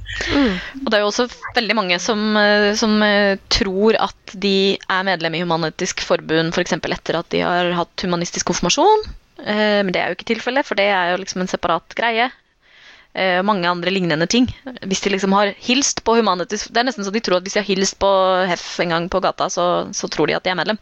Og 0.82 0.88
det 0.90 0.98
er 0.98 1.04
jo 1.04 1.10
også 1.12 1.28
veldig 1.56 1.76
mange 1.78 1.98
som, 2.02 2.24
eh, 2.40 2.72
som 2.78 2.96
eh, 3.06 3.38
tror 3.52 3.98
at 4.02 4.34
de 4.34 4.76
er 4.80 5.06
medlem 5.06 5.36
i 5.36 5.42
Human-Etisk 5.44 6.02
Forbund 6.06 6.54
f.eks. 6.56 6.74
etter 6.74 7.20
at 7.20 7.30
de 7.30 7.44
har 7.44 7.70
hatt 7.78 8.06
humanistisk 8.06 8.50
konfirmasjon. 8.50 9.06
Eh, 9.44 9.80
Men 9.84 9.92
det 9.94 10.02
er 10.02 10.10
jo 10.10 10.18
ikke 10.18 10.32
tilfellet, 10.34 10.66
for 10.66 10.80
det 10.80 10.88
er 10.90 11.12
jo 11.12 11.20
liksom 11.22 11.44
en 11.44 11.52
separat 11.52 11.94
greie. 11.94 12.30
Eh, 13.14 13.40
mange 13.42 13.70
andre 13.70 13.90
lignende 13.90 14.26
ting. 14.26 14.50
Hvis 14.86 15.00
de 15.06 15.14
liksom 15.14 15.32
har 15.38 15.54
hilst 15.58 16.04
på 16.06 16.14
Human-Etisk 16.18 16.70
Det 16.70 16.82
er 16.82 16.86
nesten 16.90 17.06
så 17.06 17.14
de 17.14 17.22
tror 17.22 17.38
at 17.38 17.46
hvis 17.46 17.56
de 17.58 17.62
har 17.62 17.70
hilst 17.70 17.98
på 17.98 18.10
Hef 18.50 18.66
en 18.82 18.94
gang 18.96 19.08
på 19.10 19.22
gata, 19.22 19.48
så, 19.50 19.70
så 19.94 20.10
tror 20.10 20.30
de 20.30 20.38
at 20.38 20.44
de 20.46 20.50
er 20.50 20.58
medlem. 20.58 20.78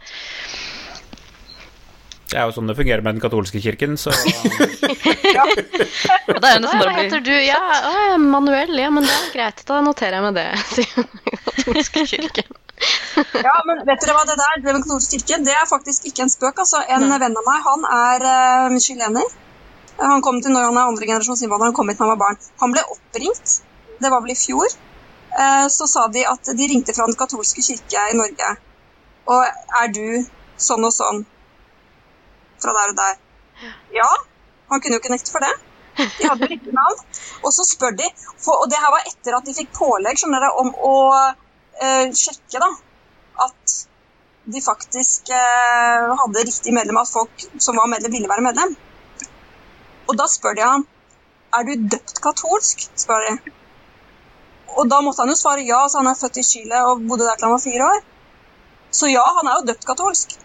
Det 2.29 2.37
er 2.37 2.45
jo 2.45 2.53
sånn 2.53 2.69
det 2.69 2.75
fungerer 2.77 3.01
med 3.01 3.17
den 3.17 3.23
katolske 3.25 3.61
kirken, 3.65 3.95
så 3.97 4.13
Ja, 5.39 5.45
det 5.49 6.37
er 6.37 6.61
nesten 6.61 6.83
bare 6.83 6.91
å 6.93 6.97
heter 6.99 7.23
du? 7.25 7.33
Ja, 7.33 7.61
å, 7.89 7.93
ja, 8.11 8.17
Manuel. 8.21 8.75
Ja, 8.77 8.91
men 8.93 9.07
det 9.09 9.15
er 9.15 9.31
greit. 9.33 9.63
Da 9.69 9.79
noterer 9.85 10.19
jeg 10.19 10.25
meg 10.27 10.37
det. 10.37 10.47
sier 10.75 10.99
den 10.99 11.39
katolske 11.47 12.05
kirken. 12.11 12.59
Ja, 13.41 13.55
men 13.67 13.81
vet 13.89 14.05
dere 14.05 14.17
hva 14.19 14.27
det 14.29 14.37
der, 14.39 14.61
det 14.61 14.75
med 14.77 14.85
katolsk 14.85 15.17
kirke, 15.17 15.39
det 15.47 15.55
er 15.57 15.65
faktisk 15.71 16.11
ikke 16.11 16.27
en 16.27 16.33
spøk. 16.35 16.61
altså. 16.67 16.83
En 16.93 17.07
venn 17.09 17.39
av 17.41 17.49
meg, 17.49 17.65
han 17.71 17.89
er 17.97 18.27
uh, 18.75 18.77
chilener. 18.85 19.33
Han 20.03 20.23
kom 20.23 20.43
til 20.45 20.53
når 20.55 20.69
han 20.69 20.77
er 20.77 20.93
andregenerasjons 20.93 21.47
innvandrer, 21.47 21.73
han 21.73 21.79
kom 21.81 21.89
hit 21.89 21.99
da 21.99 22.05
han 22.05 22.13
var 22.13 22.21
barn. 22.27 22.45
Han 22.61 22.77
ble 22.77 22.85
oppringt, 22.93 23.57
det 24.05 24.13
var 24.13 24.21
vel 24.27 24.37
i 24.37 24.39
fjor. 24.39 24.77
uh, 25.33 25.65
så 25.73 25.89
sa 25.89 26.05
de 26.13 26.29
at 26.29 26.53
de 26.61 26.69
ringte 26.75 26.93
fra 26.93 27.09
den 27.09 27.17
katolske 27.19 27.65
kirke 27.65 28.05
i 28.13 28.21
Norge. 28.21 28.53
Og 29.33 29.65
er 29.81 29.91
du 29.97 30.05
sånn 30.61 30.85
og 30.85 30.93
sånn 30.93 31.25
fra 32.63 32.75
der 32.77 32.93
og 32.93 33.01
der? 33.01 33.19
Ja. 33.95 34.09
Han 34.71 34.83
kunne 34.83 34.99
jo 34.99 35.03
ikke 35.03 35.15
nekte 35.15 35.33
for 35.35 35.45
det. 35.45 35.55
De 35.99 36.29
hadde 36.29 36.49
riktig 36.51 36.75
navn. 36.75 37.05
Og 37.43 37.53
så 37.55 37.67
spør 37.67 37.97
de, 37.99 38.09
for, 38.37 38.63
og 38.63 38.71
det 38.71 38.81
her 38.81 38.93
var 38.95 39.07
etter 39.11 39.39
at 39.39 39.47
de 39.49 39.57
fikk 39.57 39.73
pålegg 39.79 40.21
dere, 40.23 40.51
om 40.63 40.71
å 40.91 40.97
eh, 41.19 42.11
sjekke 42.15 42.61
da, 42.63 42.69
at 43.49 43.79
de 44.49 44.63
faktisk 44.65 45.33
eh, 45.35 46.13
hadde 46.21 46.45
riktig 46.45 46.75
medlem, 46.77 47.01
at 47.01 47.11
folk 47.11 47.49
som 47.59 47.81
var 47.81 47.91
medlem, 47.91 48.15
ville 48.15 48.31
være 48.31 48.47
medlem. 48.47 48.77
Og 50.09 50.17
da 50.17 50.29
spør 50.31 50.57
de 50.57 50.65
han 50.65 50.87
er 51.57 51.65
du 51.65 51.89
døpt 51.95 52.21
katolsk. 52.25 52.89
spør 52.97 53.25
de. 53.27 53.55
Og 54.79 54.89
da 54.91 55.01
måtte 55.05 55.25
han 55.25 55.33
jo 55.33 55.39
svare 55.39 55.65
ja, 55.67 55.81
så 55.89 56.03
han 56.03 56.11
er 56.11 56.19
født 56.19 56.41
i 56.41 56.47
Chile 56.47 56.83
og 56.91 57.05
bodde 57.09 57.27
der 57.27 57.39
til 57.39 57.49
han 57.49 57.57
var 57.57 57.65
fire 57.65 57.89
år. 57.89 58.05
Så 58.99 59.09
ja, 59.11 59.25
han 59.39 59.49
er 59.49 59.59
jo 59.59 59.69
døpt 59.71 59.87
katolsk. 59.89 60.37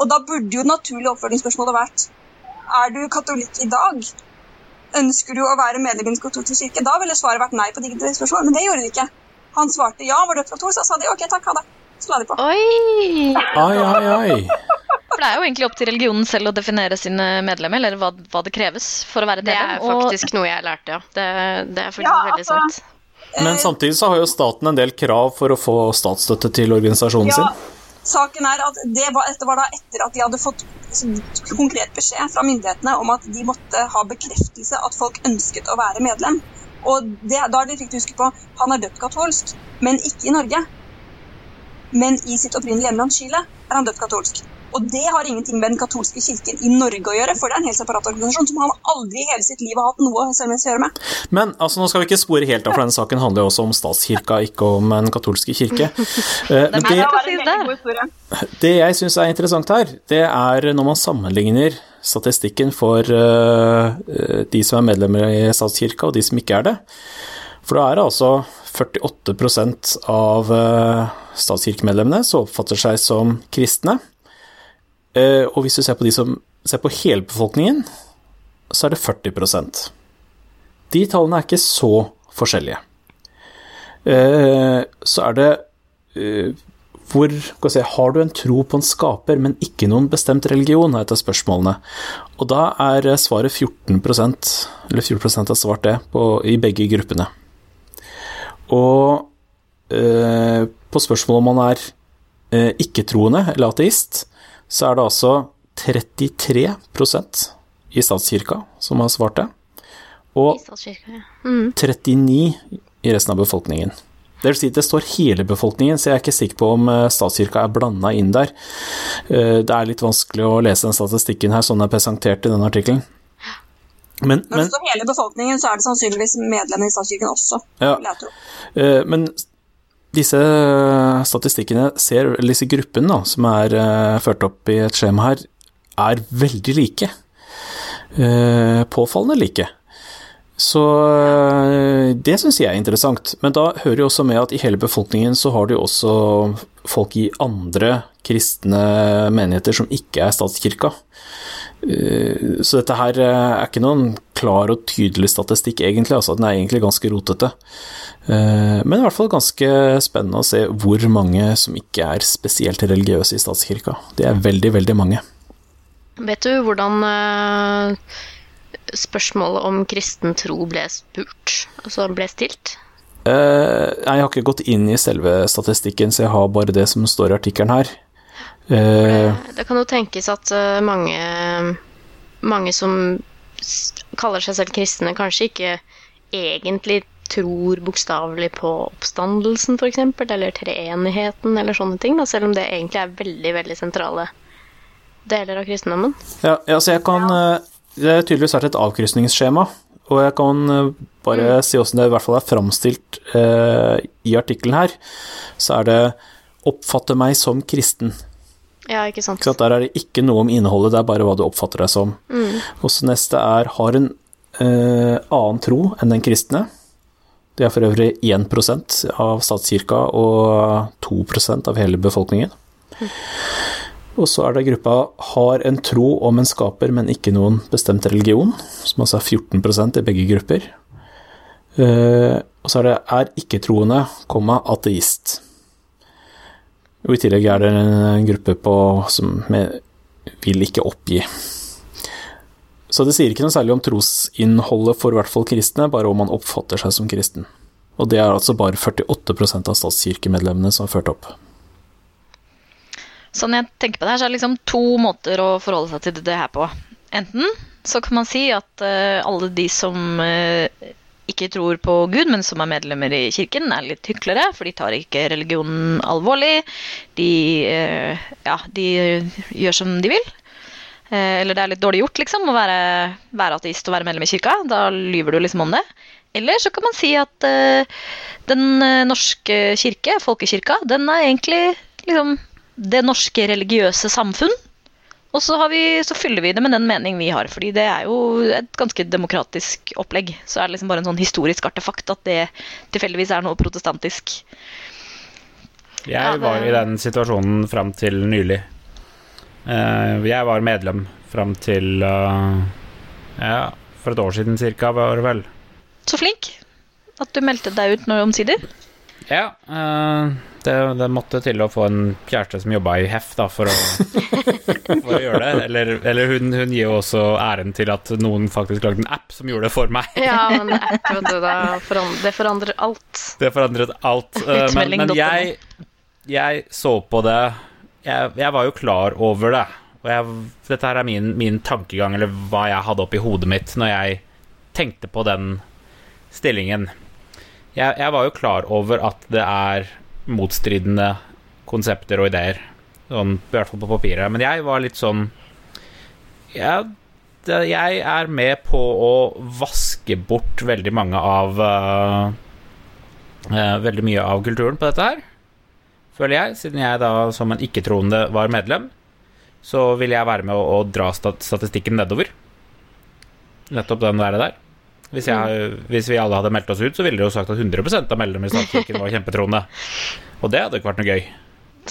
Og 0.00 0.08
da 0.08 0.18
burde 0.24 0.56
jo 0.56 0.64
naturlig 0.64 1.10
oppfølgingsspørsmålet 1.12 1.76
vært 1.76 2.08
er 2.80 2.92
du 2.94 3.00
katolikk 3.10 3.60
i 3.64 3.68
dag? 3.70 4.04
Ønsker 5.00 5.36
du 5.36 5.42
å 5.44 5.56
være 5.58 5.82
medlem 5.82 6.06
i 6.06 6.14
Den 6.14 6.20
katolske 6.22 6.56
kirke? 6.56 6.82
Da 6.86 6.96
ville 7.02 7.16
svaret 7.18 7.42
vært 7.42 7.54
nei 7.58 7.68
på 7.74 7.82
de 7.82 7.92
spørsmålene, 7.92 8.50
men 8.50 8.56
det 8.56 8.64
gjorde 8.66 8.84
de 8.84 8.90
ikke. 8.90 9.06
Han 9.58 9.70
svarte 9.70 10.06
ja, 10.06 10.18
var 10.28 10.38
døpt 10.38 10.52
katolsk, 10.54 10.78
så 10.78 10.86
sa 10.86 10.98
de 11.02 11.10
ok, 11.10 11.24
takk, 11.30 11.48
ha 11.50 11.56
det. 11.58 11.64
Så 12.00 12.12
la 12.12 12.20
de 12.22 12.28
på. 12.30 12.36
Oi! 12.40 13.34
ai, 13.36 13.76
ai, 13.84 14.04
ai. 14.14 14.78
For 15.10 15.20
det 15.20 15.26
er 15.26 15.36
jo 15.36 15.44
egentlig 15.44 15.66
opp 15.66 15.74
til 15.76 15.90
religionen 15.90 16.28
selv 16.28 16.52
å 16.52 16.54
definere 16.54 16.96
sine 16.96 17.26
medlemmer, 17.44 17.82
eller 17.82 17.98
hva, 18.00 18.12
hva 18.32 18.44
det 18.46 18.54
kreves 18.54 18.86
for 19.10 19.26
å 19.26 19.28
være 19.28 19.44
Det 19.44 19.56
er 19.58 19.82
faktisk 19.82 20.32
noe 20.36 20.46
jeg 20.46 20.64
lærte, 20.64 20.96
ja. 20.96 21.00
Det, 21.18 21.26
det 21.74 21.84
er 21.88 21.96
faktisk 21.96 22.06
Ja, 22.06 22.14
veldig 22.30 22.46
altså, 22.46 22.62
sant. 22.62 22.96
Men 23.44 23.60
samtidig 23.62 23.98
så 23.98 24.08
har 24.10 24.22
jo 24.22 24.30
staten 24.30 24.70
en 24.70 24.78
del 24.78 24.94
krav 24.96 25.34
for 25.36 25.52
å 25.52 25.58
få 25.58 25.76
statsstøtte 25.94 26.50
til 26.56 26.72
organisasjonen 26.78 27.30
Ja, 27.34 27.42
sin. 27.42 27.76
Saken 28.06 28.46
er 28.48 28.62
at 28.64 28.78
det 28.96 29.08
var, 29.14 29.28
dette 29.28 29.48
var 29.48 29.60
da 29.60 29.66
etter 29.76 30.04
at 30.06 30.14
de 30.14 30.22
hadde 30.24 30.40
fått 30.42 30.64
liksom, 30.88 31.14
konkret 31.56 31.92
beskjed 31.96 32.32
fra 32.34 32.44
myndighetene 32.46 32.96
om 33.02 33.12
at 33.14 33.26
de 33.36 33.46
måtte 33.48 33.84
ha 33.94 34.04
bekreftelse 34.12 34.80
at 34.88 34.98
folk 34.98 35.20
ønsket 35.28 35.70
å 35.72 35.78
være 35.80 36.04
medlem. 36.06 36.40
Og 36.90 37.10
det, 37.20 37.40
da 37.52 37.62
er 37.62 37.68
det 37.68 37.80
viktig 37.80 37.98
å 37.98 38.02
huske 38.02 38.16
på 38.18 38.30
han 38.62 38.76
er 38.76 38.84
døpt 38.84 39.02
katolsk, 39.02 39.56
men 39.84 40.00
ikke 40.00 40.30
i 40.30 40.36
Norge. 40.36 40.62
Men 42.00 42.16
i 42.24 42.38
sitt 42.40 42.56
opprinnelige 42.56 42.88
hjemland 42.88 43.12
Chile 43.12 43.42
er 43.42 43.76
han 43.76 43.88
døpt 43.88 44.00
katolsk. 44.00 44.44
Og 44.76 44.86
det 44.92 45.02
har 45.02 45.26
ingenting 45.26 45.58
med 45.60 45.72
den 45.72 45.78
katolske 45.80 46.22
kirken 46.22 46.60
i 46.62 46.70
Norge 46.72 47.02
å 47.10 47.14
gjøre, 47.16 47.34
for 47.38 47.50
det 47.50 47.56
er 47.56 47.62
en 47.62 47.68
helt 47.70 47.78
separat 47.78 48.06
organisasjon 48.10 48.48
som 48.50 48.60
han 48.62 48.72
aldri 48.94 49.22
i 49.24 49.28
hele 49.32 49.44
sitt 49.46 49.62
liv 49.64 49.78
har 49.78 49.90
hatt 49.90 50.02
noe 50.04 50.26
selv 50.36 50.54
å 50.54 50.58
gjøre 50.60 50.82
med. 50.84 51.00
Men 51.34 51.54
altså, 51.58 51.80
nå 51.82 51.88
skal 51.90 52.04
vi 52.04 52.10
ikke 52.10 52.20
spore 52.20 52.48
helt 52.48 52.66
av, 52.68 52.74
for 52.74 52.84
denne 52.84 52.94
saken 52.94 53.22
handler 53.22 53.44
jo 53.44 53.50
også 53.50 53.66
om 53.66 53.74
statskirka, 53.76 54.40
ikke 54.46 54.70
om 54.78 54.94
den 54.94 55.12
katolske 55.14 55.56
kirke. 55.56 55.90
Eh, 56.50 56.66
Men 56.72 56.82
Det 56.82 56.96
det, 58.60 58.70
er 58.70 58.78
jeg 58.80 58.96
syns 58.98 59.16
er 59.20 59.30
interessant 59.30 59.68
her, 59.70 59.90
det 60.10 60.22
er 60.24 60.66
når 60.74 60.86
man 60.86 60.98
sammenligner 60.98 61.76
statistikken 62.02 62.72
for 62.74 63.06
eh, 63.06 63.98
eh, 64.08 64.40
de 64.50 64.62
som 64.66 64.80
er 64.80 64.88
medlemmer 64.88 65.26
i 65.30 65.42
statskirka, 65.54 66.08
og 66.08 66.16
de 66.16 66.24
som 66.26 66.40
ikke 66.40 66.58
er 66.58 66.66
det. 66.66 66.74
For 67.66 67.78
da 67.78 67.86
er 67.90 68.00
det 68.00 68.06
altså 68.08 68.30
48% 68.72 69.94
av 70.10 70.50
statskirkemedlemmene 71.38 72.24
som 72.26 72.46
oppfatter 72.46 72.80
seg 72.80 72.98
som 73.02 73.36
kristne. 73.54 73.98
Eh, 75.14 75.46
Og 75.50 75.64
hvis 75.64 75.78
du 75.78 75.82
ser 75.82 75.98
på 75.98 76.06
de 76.06 76.12
som 76.14 76.36
ser 76.66 76.82
på 76.82 76.92
hele 76.92 77.24
befolkningen, 77.26 77.82
så 78.70 78.86
er 78.86 78.94
det 78.94 79.02
40% 79.02 79.90
De 80.94 81.04
tallene 81.06 81.38
er 81.38 81.46
ikke 81.46 81.58
så 81.58 82.10
forskjellige. 82.36 82.78
Eh, 84.06 84.84
Så 85.04 85.24
er 85.26 85.32
det 85.38 85.50
eh, 86.16 86.52
hvor 87.10 87.28
si, 87.70 87.80
Har 87.80 88.12
du 88.12 88.20
en 88.20 88.30
tro 88.30 88.62
på 88.62 88.78
en 88.78 88.86
skaper, 88.86 89.36
men 89.36 89.56
ikke 89.58 89.88
noen 89.90 90.06
bestemt 90.08 90.46
religion, 90.46 90.94
er 90.94 91.02
et 91.02 91.10
av 91.10 91.18
spørsmålene. 91.18 91.80
Og 92.38 92.46
da 92.46 92.76
er 92.78 93.16
svaret 93.18 93.50
14% 93.50 94.68
eller 94.92 95.02
14 95.02 95.48
har 95.48 95.58
svart 95.58 95.82
det, 95.82 95.96
på, 96.12 96.44
i 96.46 96.54
begge 96.56 96.86
gruppene. 96.86 97.26
Og 98.70 99.26
på 99.90 101.02
spørsmålet 101.02 101.40
om 101.42 101.50
man 101.50 101.72
er 101.72 101.82
ikke-troende 102.78 103.56
eller 103.56 103.72
ateist, 103.74 104.29
så 104.70 104.90
er 104.90 104.98
det 104.98 105.06
altså 105.08 105.32
33% 105.80 107.46
i 107.90 108.02
statskirka 108.06 108.60
som 108.78 109.00
har 109.02 109.10
svart 109.10 109.40
det, 109.40 109.48
og 110.38 110.54
I 110.56 110.62
statskirka, 110.62 111.16
ja. 111.16 111.24
Mm. 111.44 111.72
39 111.74 112.38
i 113.02 113.12
resten 113.14 113.34
av 113.34 113.40
befolkningen. 113.40 113.90
Det 114.40 114.48
vil 114.48 114.56
si, 114.56 114.70
det 114.72 114.84
står 114.86 115.04
hele 115.18 115.44
befolkningen, 115.44 115.98
så 116.00 116.10
jeg 116.10 116.16
er 116.16 116.22
ikke 116.22 116.32
sikker 116.32 116.58
på 116.62 116.68
om 116.78 116.88
eh, 116.88 117.06
statskirka 117.12 117.64
er 117.66 117.72
blanda 117.74 118.12
inn 118.16 118.30
der. 118.32 118.52
Eh, 119.28 119.58
Det 119.66 119.74
er 119.74 119.88
litt 119.90 120.04
vanskelig 120.04 120.46
å 120.46 120.60
lese 120.64 120.86
den 120.88 120.96
statistikken 120.96 121.52
her, 121.52 121.64
sånn 121.66 121.80
den 121.80 121.88
er 121.88 121.92
presentert 121.92 122.46
i 122.46 122.52
denne 122.52 122.70
artikkelen. 122.70 123.02
Men, 124.20 124.42
Når 124.48 124.56
men, 124.56 124.64
det 124.64 124.72
står 124.72 124.88
hele 124.92 125.06
befolkningen, 125.08 125.60
så 125.60 125.70
er 125.70 125.80
det 125.80 125.84
sannsynligvis 125.86 126.34
medlemmer 126.40 126.88
i 126.88 126.92
statskirken 126.92 127.30
også. 127.32 127.60
Ja. 127.80 127.94
eh, 128.76 129.00
men 129.08 129.28
disse 130.16 130.38
statistikkene 131.28 131.90
ser, 132.00 132.32
eller 132.34 132.54
disse 132.54 132.68
gruppene 132.70 133.20
som 133.28 133.46
er 133.52 133.76
eh, 133.78 134.20
ført 134.22 134.46
opp 134.46 134.70
i 134.72 134.80
et 134.86 134.96
skjema 134.96 135.30
her, 135.30 135.44
er 136.00 136.22
veldig 136.30 136.76
like. 136.78 137.10
Eh, 138.16 138.82
Påfallende 138.90 139.38
like. 139.38 139.68
Så 140.60 140.80
det 142.20 142.34
syns 142.42 142.58
jeg 142.60 142.68
er 142.68 142.76
interessant. 142.76 143.32
Men 143.40 143.54
da 143.56 143.70
hører 143.80 144.02
jo 144.02 144.08
også 144.10 144.26
med 144.28 144.42
at 144.42 144.52
i 144.52 144.60
hele 144.60 144.76
befolkningen 144.80 145.32
så 145.38 145.54
har 145.54 145.66
du 145.66 145.72
jo 145.72 145.84
også 145.86 146.12
folk 146.90 147.16
i 147.16 147.30
andre 147.40 148.02
kristne 148.26 148.82
menigheter 149.32 149.78
som 149.78 149.88
ikke 149.88 150.26
er 150.26 150.34
statskirka. 150.36 150.92
Eh, 151.82 152.60
Så 152.62 152.80
dette 152.80 152.96
her 152.98 153.18
eh, 153.20 153.52
er 153.60 153.68
ikke 153.68 153.82
noen 153.82 154.14
klar 154.36 154.72
og 154.72 154.84
tydelig 154.88 155.30
statistikk, 155.32 155.82
egentlig. 155.84 156.16
Altså, 156.18 156.36
den 156.36 156.46
er 156.48 156.58
egentlig 156.58 156.82
ganske 156.84 157.12
rotete. 157.12 157.52
Eh, 158.28 158.80
Men 158.84 158.98
i 158.98 159.04
hvert 159.04 159.16
fall 159.16 159.32
ganske 159.32 159.70
spennende 160.04 160.42
å 160.42 160.46
se 160.46 160.66
hvor 160.68 161.06
mange 161.12 161.52
som 161.60 161.76
ikke 161.78 162.08
er 162.16 162.26
spesielt 162.26 162.84
religiøse 162.84 163.36
i 163.36 163.42
statskirka. 163.42 163.96
Det 164.16 164.28
er 164.28 164.42
veldig, 164.44 164.74
veldig 164.80 164.96
mange. 164.96 165.22
Vet 166.20 166.44
du 166.44 166.60
hvordan 166.66 167.00
spørsmålet 168.92 169.64
om 169.64 169.84
kristen 169.88 170.34
tro 170.36 170.66
ble 170.68 170.82
spurt? 170.92 171.54
Altså 171.80 172.10
ble 172.12 172.26
stilt? 172.28 172.74
Jeg 173.24 174.04
har 174.04 174.26
ikke 174.26 174.44
gått 174.44 174.60
inn 174.68 174.88
i 174.90 174.98
selve 175.00 175.46
statistikken, 175.48 176.12
så 176.12 176.26
jeg 176.26 176.32
har 176.32 176.52
bare 176.52 176.74
det 176.76 176.86
som 176.92 177.06
står 177.08 177.32
i 177.32 177.36
artikkelen 177.38 177.72
her. 177.72 177.88
Eh, 178.70 179.34
Det 179.56 179.64
kan 179.66 179.80
jo 179.80 179.86
tenkes 179.88 180.28
at 180.30 180.52
eh, 180.54 180.80
mange, 180.84 181.18
mange 182.40 182.72
som 182.72 183.18
kaller 184.20 184.44
seg 184.44 184.60
selv 184.60 184.74
kristne, 184.74 185.14
kanskje 185.18 185.50
ikke 185.50 185.72
egentlig 186.30 187.02
tror 187.30 187.82
bokstavelig 187.86 188.50
på 188.58 188.70
oppstandelsen, 188.88 189.78
f.eks., 189.78 189.98
eller 190.30 190.54
treenigheten, 190.54 191.58
eller 191.58 191.76
sånne 191.76 191.98
ting, 192.02 192.16
da, 192.18 192.26
selv 192.26 192.48
om 192.48 192.54
det 192.54 192.66
egentlig 192.68 193.02
er 193.02 193.12
veldig, 193.18 193.52
veldig 193.58 193.76
sentrale 193.78 194.30
deler 195.30 195.60
av 195.60 195.68
kristendommen. 195.68 196.14
ja, 196.42 196.56
ja, 196.66 196.80
så 196.80 196.96
jeg 196.96 197.04
kan 197.06 197.26
eh, 197.30 197.68
Det 198.00 198.10
er 198.10 198.22
tydeligvis 198.22 198.54
vært 198.54 198.70
et 198.70 198.78
avkrysningsskjema, 198.78 199.66
og 200.10 200.20
jeg 200.22 200.34
kan 200.38 200.66
bare 200.70 201.08
bare 201.26 201.58
si 201.66 201.78
åssen 201.78 202.00
det 202.00 202.06
i 202.08 202.12
hvert 202.14 202.24
fall 202.24 202.38
er 202.38 202.46
framstilt 202.46 203.18
eh, 203.36 203.98
i 204.24 204.36
artikkelen 204.38 204.78
her. 204.78 204.94
Så 205.60 205.74
er 205.80 205.88
det 205.88 206.00
'oppfatte 206.64 207.16
meg 207.18 207.36
som 207.36 207.62
kristen'. 207.62 208.14
Ja, 208.88 209.04
ikke 209.06 209.22
sant? 209.22 209.40
Ikke 209.40 209.50
sant? 209.50 209.60
Der 209.60 209.74
er 209.74 209.84
det 209.84 209.92
ikke 209.98 210.24
noe 210.24 210.44
om 210.44 210.50
innholdet, 210.52 210.94
det 210.94 211.00
er 211.02 211.08
bare 211.08 211.26
hva 211.26 211.36
du 211.36 211.44
oppfatter 211.44 211.84
deg 211.84 211.92
som. 211.92 212.16
Og 212.80 212.90
så 212.90 213.06
neste 213.06 213.36
er 213.36 213.68
'har 213.68 213.96
en 213.96 214.14
eh, 214.60 215.18
annen 215.30 215.60
tro 215.60 215.94
enn 216.00 216.10
den 216.10 216.22
kristne'. 216.22 216.68
Det 217.56 217.66
er 217.66 217.70
for 217.70 217.84
øvrig 217.84 218.16
1% 218.22 219.10
av 219.20 219.40
statskirka 219.40 220.14
og 220.16 220.92
2% 221.02 221.68
av 221.68 221.76
hele 221.76 221.98
befolkningen. 221.98 222.50
Og 224.16 224.26
så 224.28 224.48
er 224.48 224.54
det 224.54 224.66
gruppa 224.66 225.10
'har 225.18 225.66
en 225.66 225.76
tro 225.76 226.18
om 226.22 226.38
en 226.38 226.44
skaper, 226.44 226.90
men 226.90 227.08
ikke 227.08 227.32
noen 227.32 227.60
bestemt 227.70 228.06
religion', 228.06 228.54
som 228.84 229.02
altså 229.04 229.16
er 229.16 229.20
14 229.20 229.98
i 229.98 230.02
begge 230.02 230.26
grupper. 230.28 230.62
Eh, 231.78 232.42
og 232.64 232.70
så 232.70 232.78
er 232.78 232.82
det 232.82 232.98
'er 233.06 233.28
ikke-troende, 233.36 234.08
ateist'. 234.28 235.40
Og 237.06 237.16
i 237.16 237.20
tillegg 237.20 237.46
er 237.48 237.62
det 237.62 237.70
en 237.72 238.26
gruppe 238.28 238.54
på, 238.60 238.74
som 239.08 239.40
vil 240.44 240.66
ikke 240.66 240.84
oppgi. 240.84 241.22
Så 242.90 243.06
det 243.06 243.14
sier 243.14 243.30
ikke 243.32 243.44
noe 243.46 243.54
særlig 243.54 243.72
om 243.76 243.82
trosinnholdet 243.84 244.98
for 244.98 245.14
i 245.14 245.20
hvert 245.20 245.30
fall 245.30 245.46
kristne, 245.48 245.88
bare 245.92 246.10
om 246.10 246.18
man 246.20 246.32
oppfatter 246.32 246.80
seg 246.80 246.92
som 246.96 247.08
kristen. 247.10 247.46
Og 248.00 248.08
det 248.10 248.18
er 248.18 248.32
altså 248.32 248.56
bare 248.58 248.80
48% 248.80 249.70
av 249.70 249.78
statskirkemedlemmene 249.78 250.72
som 250.74 250.86
har 250.86 250.92
ført 250.92 251.12
opp. 251.12 251.30
Sånn 253.36 253.54
jeg 253.54 253.68
tenker 253.78 254.00
på 254.00 254.08
det 254.08 254.14
her, 254.14 254.20
så 254.20 254.26
er 254.26 254.32
det 254.32 254.38
liksom 254.38 254.56
to 254.68 254.84
måter 255.00 255.40
å 255.42 255.50
forholde 255.62 255.92
seg 255.92 256.08
til 256.08 256.24
det 256.26 256.38
her 256.40 256.50
på. 256.52 256.66
Enten 257.14 257.46
så 257.86 258.00
kan 258.02 258.20
man 258.20 258.28
si 258.28 258.48
at 258.52 258.82
eh, 258.84 259.20
alle 259.24 259.48
de 259.54 259.66
som 259.72 260.20
eh, 260.20 260.66
ikke 261.30 261.50
tror 261.54 261.78
på 261.82 261.94
Gud, 262.12 262.30
men 262.32 262.44
som 262.46 262.60
er 262.62 262.70
medlemmer 262.70 263.12
i 263.16 263.22
kirken, 263.34 263.70
er 263.74 263.86
litt 263.86 264.10
hyklere, 264.10 264.48
for 264.56 264.68
de 264.68 264.74
tar 264.76 264.96
ikke 264.96 265.28
religionen 265.32 265.98
alvorlig. 266.06 266.60
De, 267.18 267.30
eh, 267.70 268.28
ja, 268.46 268.58
de 268.76 268.86
gjør 269.56 269.78
som 269.80 269.96
de 270.02 270.12
vil. 270.12 270.30
Eh, 271.10 271.40
eller 271.40 271.56
det 271.56 271.64
er 271.64 271.72
litt 271.74 271.82
dårlig 271.82 272.04
gjort, 272.04 272.22
liksom, 272.22 272.48
å 272.48 272.56
være, 272.56 272.80
være 273.42 273.60
ateist 273.60 273.88
og 273.88 273.96
være 273.96 274.08
medlem 274.10 274.26
i 274.26 274.30
kirka. 274.30 274.56
Da 274.70 274.86
lyver 274.94 275.36
du 275.36 275.44
liksom 275.44 275.64
om 275.66 275.74
det. 275.74 275.84
Eller 276.38 276.60
så 276.62 276.70
kan 276.70 276.86
man 276.86 276.94
si 276.94 277.14
at 277.18 277.46
eh, 277.48 278.00
den 278.50 278.82
norske 279.10 279.60
kirke, 279.80 280.20
folkekirka, 280.22 280.78
den 280.90 281.08
er 281.10 281.26
egentlig 281.26 281.62
liksom 282.06 282.36
det 282.80 283.02
norske 283.04 283.46
religiøse 283.50 284.10
samfunn. 284.12 284.52
Og 285.30 285.42
så, 285.42 285.54
har 285.60 285.68
vi, 285.70 286.00
så 286.02 286.16
fyller 286.18 286.42
vi 286.42 286.50
det 286.56 286.62
med 286.62 286.74
den 286.74 286.88
mening 286.88 287.18
vi 287.20 287.28
har, 287.30 287.46
fordi 287.50 287.70
det 287.76 287.84
er 287.86 288.08
jo 288.08 288.42
et 288.50 288.70
ganske 288.78 289.04
demokratisk 289.06 289.92
opplegg. 290.00 290.32
Så 290.42 290.58
er 290.58 290.66
det 290.66 290.74
liksom 290.74 290.90
bare 290.90 291.04
en 291.04 291.10
sånn 291.12 291.20
historisk 291.20 291.68
artefakt 291.70 292.10
at 292.10 292.22
det 292.26 292.40
tilfeldigvis 292.90 293.30
er 293.36 293.46
noe 293.46 293.58
protestantisk. 293.58 294.40
Jeg 296.10 296.40
var 296.42 296.64
i 296.64 296.74
den 296.74 296.98
situasjonen 296.98 297.68
fram 297.70 297.92
til 297.94 298.24
nylig. 298.26 298.58
Eh, 299.70 300.26
jeg 300.26 300.48
var 300.48 300.66
medlem 300.66 301.04
fram 301.30 301.52
til 301.60 302.02
eh, 302.02 302.60
Ja, 303.38 303.70
for 304.02 304.16
et 304.16 304.22
år 304.22 304.34
siden 304.34 304.58
cirka, 304.58 304.90
var 304.96 305.20
det 305.20 305.26
vel. 305.28 305.42
Så 306.08 306.18
flink 306.18 306.50
at 307.20 307.30
du 307.36 307.44
meldte 307.44 307.70
deg 307.76 308.00
ut 308.00 308.06
nå 308.08 308.16
omsider. 308.24 308.64
Ja, 309.28 309.52
eh, 309.68 310.32
det, 310.66 310.74
det 311.00 311.06
måtte 311.12 311.40
til 311.44 311.62
å 311.64 311.68
få 311.72 311.84
en 311.86 312.00
kjæreste 312.28 312.60
som 312.64 312.72
jobba 312.74 312.96
i 313.00 313.06
Hef, 313.10 313.30
da, 313.38 313.46
for 313.52 313.70
å, 313.70 313.74
for 315.04 315.16
å 315.16 315.20
gjøre 315.22 315.40
det. 315.42 315.64
Eller, 315.66 315.92
eller 316.12 316.32
hun, 316.34 316.52
hun 316.56 316.74
gir 316.74 316.84
jo 316.88 316.96
også 316.98 317.22
æren 317.40 317.72
til 317.76 317.92
at 317.94 318.12
noen 318.20 318.48
faktisk 318.52 318.84
lagde 318.86 319.04
en 319.04 319.10
app 319.16 319.32
som 319.34 319.48
gjorde 319.50 319.68
det 319.68 319.74
for 319.74 319.92
meg. 319.94 320.08
Ja, 320.20 320.42
men 320.56 320.74
app, 320.76 321.10
vet 321.10 321.28
du, 321.30 321.38
da 321.44 321.54
forandrer, 321.86 322.22
det 322.26 322.34
forandrer 322.36 322.74
alt. 322.88 323.24
Det 323.40 323.52
forandret 323.56 323.94
alt. 324.12 324.42
eh, 324.46 324.66
Men, 324.76 324.96
men 325.04 325.14
jeg, 325.18 325.56
jeg 326.30 326.64
så 326.74 326.96
på 327.10 327.22
det 327.26 327.38
jeg, 328.06 328.30
jeg 328.40 328.52
var 328.56 328.64
jo 328.68 328.76
klar 328.76 329.16
over 329.20 329.52
det. 329.56 329.66
Og 330.00 330.08
jeg, 330.08 330.36
dette 330.70 330.88
her 330.88 330.96
er 331.02 331.04
min, 331.04 331.32
min 331.36 331.58
tankegang, 331.64 332.14
eller 332.16 332.30
hva 332.52 332.66
jeg 332.70 332.86
hadde 332.86 333.04
oppi 333.04 333.20
hodet 333.20 333.50
mitt 333.52 333.74
når 333.76 333.90
jeg 333.92 334.20
tenkte 334.76 335.10
på 335.12 335.24
den 335.28 335.58
stillingen. 336.32 336.86
Jeg, 337.76 337.94
jeg 338.00 338.12
var 338.14 338.24
jo 338.26 338.32
klar 338.34 338.64
over 338.72 339.02
at 339.10 339.26
det 339.30 339.42
er 339.44 339.84
motstridende 340.28 341.14
konsepter 341.70 342.20
og 342.20 342.30
ideer. 342.30 342.60
Sånn, 343.10 343.38
I 343.38 343.54
hvert 343.54 343.70
fall 343.70 343.82
på 343.82 343.90
papiret. 343.90 344.30
Men 344.32 344.44
jeg 344.44 344.64
var 344.66 344.82
litt 344.82 344.98
sånn 344.98 345.28
ja, 346.54 346.82
Jeg 347.46 347.98
er 348.02 348.30
med 348.30 348.62
på 348.66 348.78
å 348.78 349.12
vaske 349.60 350.16
bort 350.18 350.62
veldig 350.66 350.92
mange 350.94 351.18
av 351.18 351.58
uh, 351.58 352.30
uh, 353.50 353.76
Veldig 353.82 354.06
mye 354.06 354.22
av 354.22 354.44
kulturen 354.46 354.78
på 354.78 354.90
dette 354.90 355.08
her, 355.08 355.22
føler 356.18 356.36
jeg. 356.36 356.58
Siden 356.62 356.82
jeg 356.82 357.02
da 357.02 357.12
som 357.34 357.54
en 357.54 357.62
ikke-troende 357.62 358.26
var 358.34 358.52
medlem, 358.52 358.90
så 359.62 359.92
vil 360.00 360.14
jeg 360.14 360.28
være 360.28 360.46
med 360.48 360.58
å, 360.58 360.80
å 360.80 360.82
dra 360.86 361.10
stat 361.16 361.42
statistikken 361.44 361.98
nedover. 362.00 362.30
Nettopp 363.70 364.02
den 364.02 364.22
der. 364.22 364.38
der. 364.38 364.58
Hvis, 365.10 365.26
jeg, 365.26 365.70
hvis 365.90 366.08
vi 366.12 366.18
alle 366.22 366.38
hadde 366.38 366.52
meldt 366.54 366.70
oss 366.70 366.80
ut, 366.84 366.94
så 366.94 367.02
ville 367.02 367.18
det 367.18 367.24
jo 367.26 367.32
sagt 367.34 367.50
at 367.50 367.58
100% 367.58 368.12
av 368.14 368.18
medlemmer 368.20 368.46
i 368.46 368.52
statskirken 368.54 369.00
var 369.02 369.10
kjempetroende. 369.10 369.64
Og 370.40 370.52
det 370.52 370.60
hadde 370.62 370.78
ikke 370.78 370.90
vært 370.92 371.00
noe 371.02 371.08
gøy. 371.10 371.24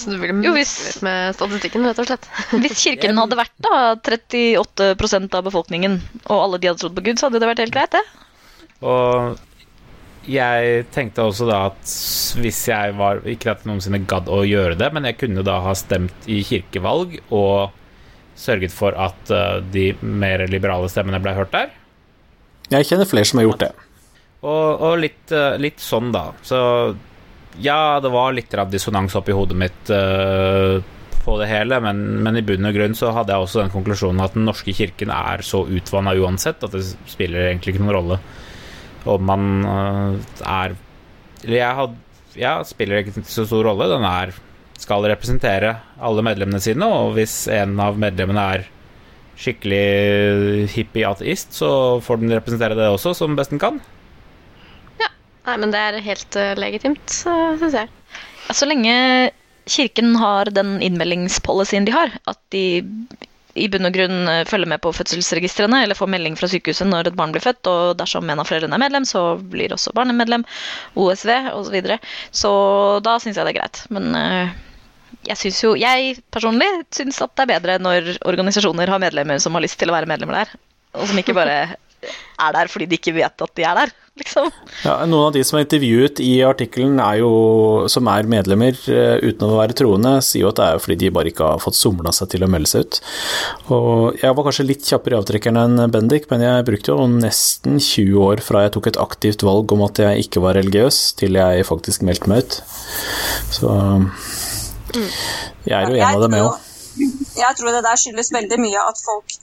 Så 0.00 0.14
du 0.14 0.16
ville 0.22 0.38
Jo, 0.46 0.54
hvis- 0.56 1.02
med 1.04 1.34
statistikken, 1.36 1.84
rett 1.84 1.98
og 2.00 2.06
slett. 2.08 2.26
Hvis 2.62 2.80
kirken 2.80 3.18
hadde 3.18 3.36
vært 3.36 3.52
da 3.60 3.96
38% 3.98 5.34
av 5.36 5.44
befolkningen, 5.44 6.00
og 6.30 6.36
alle 6.38 6.60
de 6.62 6.70
hadde 6.70 6.80
trodd 6.80 6.96
på 6.96 7.04
Gud, 7.10 7.18
så 7.20 7.28
hadde 7.28 7.42
det 7.42 7.50
vært 7.50 7.64
helt 7.64 7.74
greit, 7.74 7.92
det. 7.98 8.04
Og 8.80 9.36
jeg 10.30 10.86
tenkte 10.94 11.24
også 11.26 11.48
da 11.48 11.58
at 11.70 11.92
hvis 12.40 12.58
jeg 12.68 12.92
var 12.96 13.20
Ikke 13.28 13.50
at 13.52 13.62
jeg 13.64 13.70
noensinne 13.70 14.02
gadd 14.08 14.28
å 14.28 14.42
gjøre 14.46 14.76
det, 14.80 14.88
men 14.94 15.04
jeg 15.08 15.18
kunne 15.20 15.44
da 15.44 15.58
ha 15.64 15.72
stemt 15.76 16.28
i 16.30 16.40
kirkevalg 16.46 17.18
og 17.28 17.74
sørget 18.40 18.72
for 18.72 18.96
at 18.96 19.32
eh, 19.34 19.60
de 19.74 19.86
mer 20.00 20.46
liberale 20.48 20.88
stemmene 20.88 21.20
ble 21.20 21.34
hørt 21.36 21.52
der. 21.52 21.72
Jeg 22.70 22.86
kjenner 22.86 23.08
flere 23.08 23.26
som 23.28 23.40
har 23.40 23.48
gjort 23.48 23.64
det. 23.64 23.70
Og, 24.40 24.82
og 24.86 24.98
litt, 25.02 25.26
eh, 25.34 25.58
litt 25.60 25.82
sånn, 25.82 26.12
da. 26.14 26.30
Så 26.46 26.58
ja, 27.60 27.98
det 28.00 28.12
var 28.14 28.32
litt 28.32 28.54
dissonans 28.70 29.16
oppi 29.18 29.34
hodet 29.34 29.56
mitt 29.58 29.90
uh, 29.90 30.78
på 31.24 31.34
det 31.40 31.48
hele, 31.50 31.80
men, 31.82 31.98
men 32.24 32.38
i 32.38 32.44
bunn 32.46 32.68
og 32.68 32.76
grunn 32.76 32.94
så 32.96 33.10
hadde 33.12 33.34
jeg 33.34 33.44
også 33.44 33.64
den 33.64 33.72
konklusjonen 33.74 34.22
at 34.24 34.36
den 34.38 34.46
norske 34.48 34.72
kirken 34.72 35.10
er 35.12 35.42
så 35.44 35.64
utvanna 35.66 36.14
uansett 36.16 36.62
at 36.64 36.72
det 36.72 36.84
spiller 37.10 37.50
egentlig 37.50 37.74
ikke 37.74 37.82
noen 37.82 37.96
rolle 37.98 38.20
om 39.10 39.26
man 39.26 39.50
uh, 39.66 40.14
er 40.46 40.76
Eller 41.42 41.58
jeg, 41.58 41.76
hadde 41.80 42.38
ja, 42.38 42.54
spiller 42.64 43.00
ikke 43.00 43.24
så 43.26 43.46
stor 43.48 43.64
rolle. 43.70 43.88
Den 43.90 44.04
er, 44.06 44.34
skal 44.80 45.06
representere 45.08 45.74
alle 46.00 46.24
medlemmene 46.24 46.60
sine, 46.62 46.86
og 46.86 47.14
hvis 47.16 47.42
en 47.52 47.78
av 47.82 47.98
medlemmene 48.00 48.44
er 48.54 48.68
skikkelig 49.40 50.68
hippie-ateist, 50.74 51.54
så 51.56 51.70
får 52.04 52.20
den 52.22 52.34
representere 52.36 52.76
det 52.78 52.90
også, 52.92 53.14
som 53.16 53.36
best 53.38 53.54
den 53.54 53.62
kan. 53.62 53.80
Ja. 55.00 55.08
Nei, 55.48 55.56
men 55.62 55.72
det 55.74 55.80
er 55.80 56.00
helt 56.04 56.38
uh, 56.38 56.52
legitimt, 56.60 57.16
syns 57.22 57.76
jeg. 57.76 57.90
Så 58.50 58.68
lenge 58.68 58.94
kirken 59.70 60.14
har 60.18 60.50
den 60.52 60.78
innmeldingspolicyen 60.82 61.86
de 61.86 61.94
har, 61.94 62.14
at 62.28 62.40
de 62.54 62.82
i 63.58 63.66
bunn 63.70 63.88
og 63.88 63.94
grunn 63.94 64.28
eh, 64.30 64.44
følger 64.48 64.70
med 64.70 64.82
på 64.84 64.92
fødselsregistrene 64.94 65.82
eller 65.84 65.98
får 65.98 66.10
melding 66.12 66.36
fra 66.38 66.48
sykehuset 66.50 66.86
når 66.86 67.10
et 67.10 67.18
barn 67.18 67.34
blir 67.34 67.42
født, 67.44 67.66
og 67.70 67.98
dersom 67.98 68.28
en 68.30 68.42
av 68.42 68.48
foreldrene 68.48 68.76
er 68.76 68.84
medlem, 68.84 69.06
så 69.08 69.24
blir 69.52 69.74
også 69.74 69.94
barnet 69.96 70.18
medlem, 70.18 70.46
OSV 70.94 71.32
osv. 71.50 71.70
Så, 71.70 71.74
videre. 71.74 71.98
så 72.30 72.52
da 73.04 73.16
syns 73.22 73.38
jeg 73.38 73.46
det 73.46 73.54
er 73.54 73.60
greit. 73.60 73.82
Men 73.94 74.14
eh, 74.18 74.54
jeg 75.30 75.38
syns 75.38 75.60
jo 75.62 75.74
Jeg 75.78 76.16
personlig 76.32 76.68
syns 76.94 77.20
at 77.24 77.34
det 77.36 77.46
er 77.46 77.52
bedre 77.54 77.78
når 77.82 78.16
organisasjoner 78.28 78.90
har 78.90 79.02
medlemmer 79.02 79.40
som 79.42 79.54
har 79.56 79.64
lyst 79.64 79.78
til 79.80 79.92
å 79.92 79.96
være 79.96 80.10
medlemmer 80.10 80.42
der, 80.42 80.58
og 80.96 81.06
som 81.08 81.20
ikke 81.20 81.36
bare 81.36 81.62
er 82.44 82.54
der 82.56 82.70
fordi 82.72 82.88
de 82.88 82.98
ikke 82.98 83.12
vet 83.16 83.42
at 83.44 83.56
de 83.58 83.64
er 83.66 83.76
der, 83.76 83.90
liksom. 84.20 84.48
Ja, 84.86 84.94
noen 85.04 85.28
av 85.28 85.34
de 85.34 85.42
som 85.44 85.58
er 85.58 85.66
intervjuet 85.66 86.20
i 86.24 86.30
artikkelen, 86.46 86.98
er 87.02 87.20
jo, 87.20 87.30
som 87.92 88.08
er 88.12 88.28
medlemmer 88.30 88.76
eh, 88.88 89.16
uten 89.20 89.46
å 89.46 89.58
være 89.58 89.76
troende, 89.76 90.14
sier 90.24 90.46
jo 90.46 90.52
at 90.52 90.60
det 90.60 90.68
er 90.68 90.82
fordi 90.82 90.98
de 91.02 91.12
bare 91.14 91.32
ikke 91.32 91.52
har 91.52 91.62
fått 91.62 91.78
somla 91.78 92.12
seg 92.16 92.32
til 92.32 92.46
å 92.46 92.50
melde 92.50 92.70
seg 92.72 92.86
ut. 92.86 93.00
Og 93.76 94.20
jeg 94.22 94.36
var 94.36 94.48
kanskje 94.48 94.68
litt 94.68 94.88
kjappere 94.88 95.18
i 95.18 95.20
avtrekkeren 95.20 95.60
enn 95.64 95.92
Bendik, 95.92 96.30
men 96.32 96.44
jeg 96.46 96.68
brukte 96.68 96.94
jo 96.94 97.08
nesten 97.18 97.76
20 97.76 98.24
år 98.30 98.44
fra 98.44 98.64
jeg 98.66 98.76
tok 98.76 98.90
et 98.92 99.02
aktivt 99.04 99.44
valg 99.46 99.76
om 99.76 99.84
at 99.88 100.00
jeg 100.00 100.26
ikke 100.26 100.44
var 100.44 100.56
religiøs, 100.58 101.02
til 101.20 101.36
jeg 101.40 101.68
faktisk 101.68 102.06
meldte 102.08 102.32
meg 102.32 102.46
ut. 102.46 102.62
Så 103.52 103.76
jeg 104.94 105.76
er 105.76 105.86
jo 105.88 106.00
en 106.00 106.08
av 106.08 106.24
dem, 106.24 106.36
jeg 106.38 106.48
òg. 106.48 106.66
Jeg 107.38 107.56
tror 107.58 107.74
det 107.74 107.84
der 107.86 108.00
skyldes 108.00 108.32
veldig 108.34 108.58
mye 108.60 108.82
at 108.90 108.98
folk 109.04 109.36